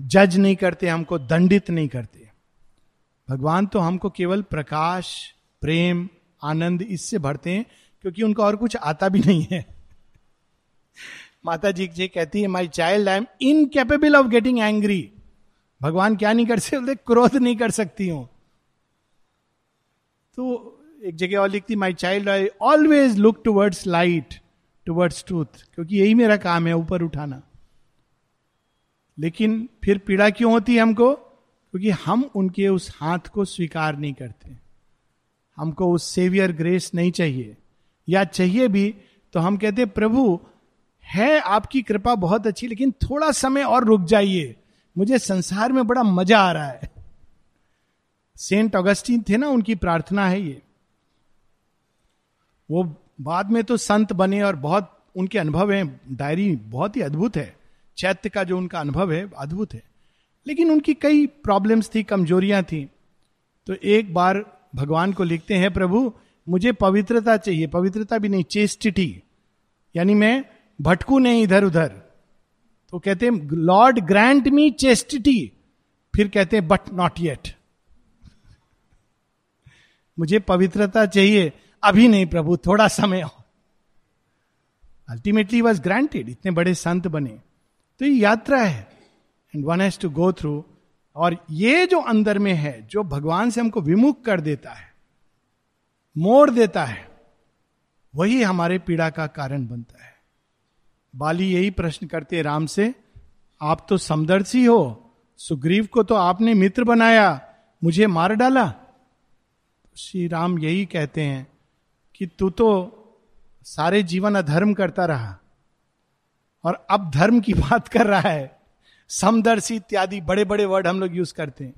[0.00, 2.28] जज नहीं करते, हमको दंडित नहीं करते।
[3.28, 6.08] भगवान तो हमको केवल प्रकाश, प्रेम
[6.42, 7.64] आनंद इससे भरते हैं,
[8.04, 9.64] क्योंकि उनका और कुछ आता भी नहीं है।
[11.46, 15.00] माता जी जी कहती है my child I am incapable of getting angry
[15.80, 18.28] भगवान क्या नहीं कर सकते, क्रोध नहीं कर सकती हूँ।
[20.38, 20.74] तो
[21.04, 24.34] एक जगह और लिखती my child I always look towards light
[24.86, 27.42] towards truth क्योंकि यही मेरा काम है, ऊपर उठाना।
[29.18, 31.14] लेकिन फिर पीड़ा क्यों होती है हमको?
[31.14, 34.56] क्योंकि हम उनके उस हाथ को स्वीकार नहीं करते।
[35.58, 37.56] हमको उस सेवियर ग्रेस नहीं चाहिए।
[38.08, 38.94] या चाहिए भी
[39.32, 40.40] तो हम कहते प्रभु,
[41.04, 44.56] है आपकी कृपा बहुत अच्छी, लेकिन थोड़ा समय और रुक जाइए।
[44.98, 46.80] मुझे संसार में बड़ा मज़ा आ रहा है।
[48.36, 50.62] सेंट ऑगस्टीन थे ना, उनकी प्रार्थना है ये।
[52.70, 57.36] वो बाद में तो संत बने और बहुत उनके अनुभव हैं। डायरी बहुत ही अद्भुत
[57.36, 57.56] है।
[57.96, 59.82] चैत्य का जो उनका अनुभव है, अद्भुत है।
[60.46, 62.90] लेकिन उनकी कई प्रॉब्लम्स थी, कमजोरियाँ थी।
[63.66, 66.12] तो एक बार भगवान को लिखते हैं, प्रभु,
[66.48, 69.22] मुझे पवित्रता चाहिए। पवित्रता भी नहीं चेस्टिटी
[69.96, 70.44] यानी मैं
[70.80, 71.88] भटकू नहीं इधर उधर
[72.90, 75.52] तो कहते हैं, लॉर्ड, ग्रांट मी चेस्टिटी
[76.16, 77.48] फिर कहते हैं, बट नॉट येट।
[80.18, 81.52] मुझे पवित्रता चाहिए।
[81.82, 83.44] अभी नहीं, प्रभु, थोड़ा समय हो
[85.08, 87.38] अल्टीमेटली वॉज़ ग्रांटेड इतने बड़े संत बने।
[87.98, 88.88] तो ये यात्रा है।
[89.54, 90.64] And one has to go through
[91.18, 94.94] और ये जो अंदर में है, जो भगवान से हमको विमुख कर देता है,
[96.18, 97.08] मोड़ देता है,
[98.14, 100.16] वही हमारे पीड़ा का कारण बनता है।
[101.16, 102.94] बाली यही प्रश्न करते राम से,
[103.62, 107.54] आप तो समदर्शी हो, सुग्रीव को तो आपने मित्र बनाया,
[107.84, 108.74] मुझे मार डाला।
[109.96, 111.46] श्री राम यही कहते हैं
[112.14, 112.94] कि तू तो
[113.62, 115.38] सारे जीवन अधर्म करता रहा
[116.64, 118.57] और अब धर्म की बात कर रहा है।
[119.08, 121.74] समदर्शी इत्यादि बड़े बड़े वर्ड हम लोग यूज़ करते हैं।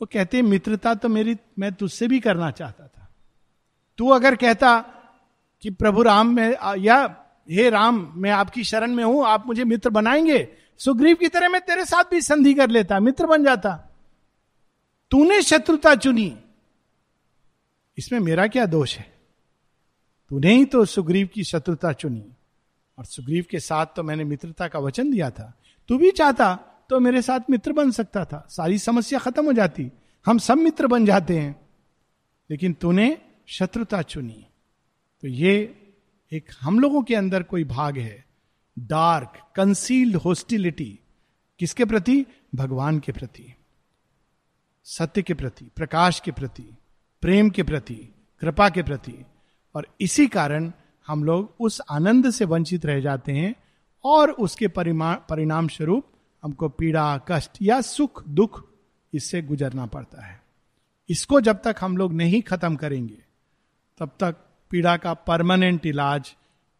[0.00, 3.08] वो कहते हैं, मित्रता तो मेरी, मैं तुझसे भी करना चाहता था।
[3.98, 4.80] तू अगर कहता
[5.62, 9.90] कि प्रभु राम, में या, हे राम, मैं आपकी शरण में हूँ, आप मुझे मित्र
[9.90, 10.48] बनाएँगे
[10.78, 13.90] सुग्रीव की तरह मैं तेरे साथ भी संधि कर लेता, मित्र बन जाता।
[15.10, 16.38] तूने शत्रुता चुनी।
[17.98, 19.14] इसमें मेरा क्या दोष है?
[20.28, 22.26] तूने ही तो सुग्रीव की शत्रुता चुनी।
[22.98, 25.54] और सुग्रीव के साथ तो मैंने मित्रता का वचन दिया था।
[25.88, 26.54] तू भी चाहता
[26.90, 29.90] तो मेरे साथ मित्र बन सकता था। सारी समस्या खत्म हो जाती।
[30.26, 31.68] हम सब मित्र बन जाते हैं।
[32.50, 34.46] लेकिन तूने शत्रुता चुनी।
[35.22, 35.82] तो ये
[36.32, 38.24] एक हम लोगों के अंदर कोई भाग है।
[38.78, 40.98] डार्क कंसील्ड होस्टिलिटी
[41.58, 42.26] किसके प्रति?
[42.54, 43.54] भगवान के प्रति।
[44.84, 46.76] सत्य के प्रति, प्रकाश के प्रति,
[47.20, 49.24] प्रेम के प्रति, कृपा के प्रति।
[49.74, 50.72] और इसी कारण
[51.06, 53.54] हम लोग उस आनंद से वंचित रह जाते हैं
[54.04, 56.06] और उसके परिणाम स्वरूप
[56.42, 58.62] हमको पीड़ा, कष्ट या सुख, दुख
[59.12, 60.42] इससे गुजरना पड़ता है।
[61.10, 63.18] इसको जब तक हम लोग नहीं खत्म करेंगे,
[64.00, 64.36] तब तक
[64.70, 66.34] पीड़ा का परमानेंट इलाज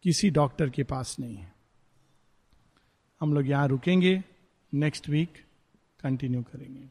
[0.05, 1.53] किसी डॉक्टर के पास नहीं है।
[3.21, 4.23] हम लोग यहाँ रुकेंगे,
[4.73, 5.43] नेक्स्ट वीक
[5.99, 6.83] कंटिन्यू करेंगे।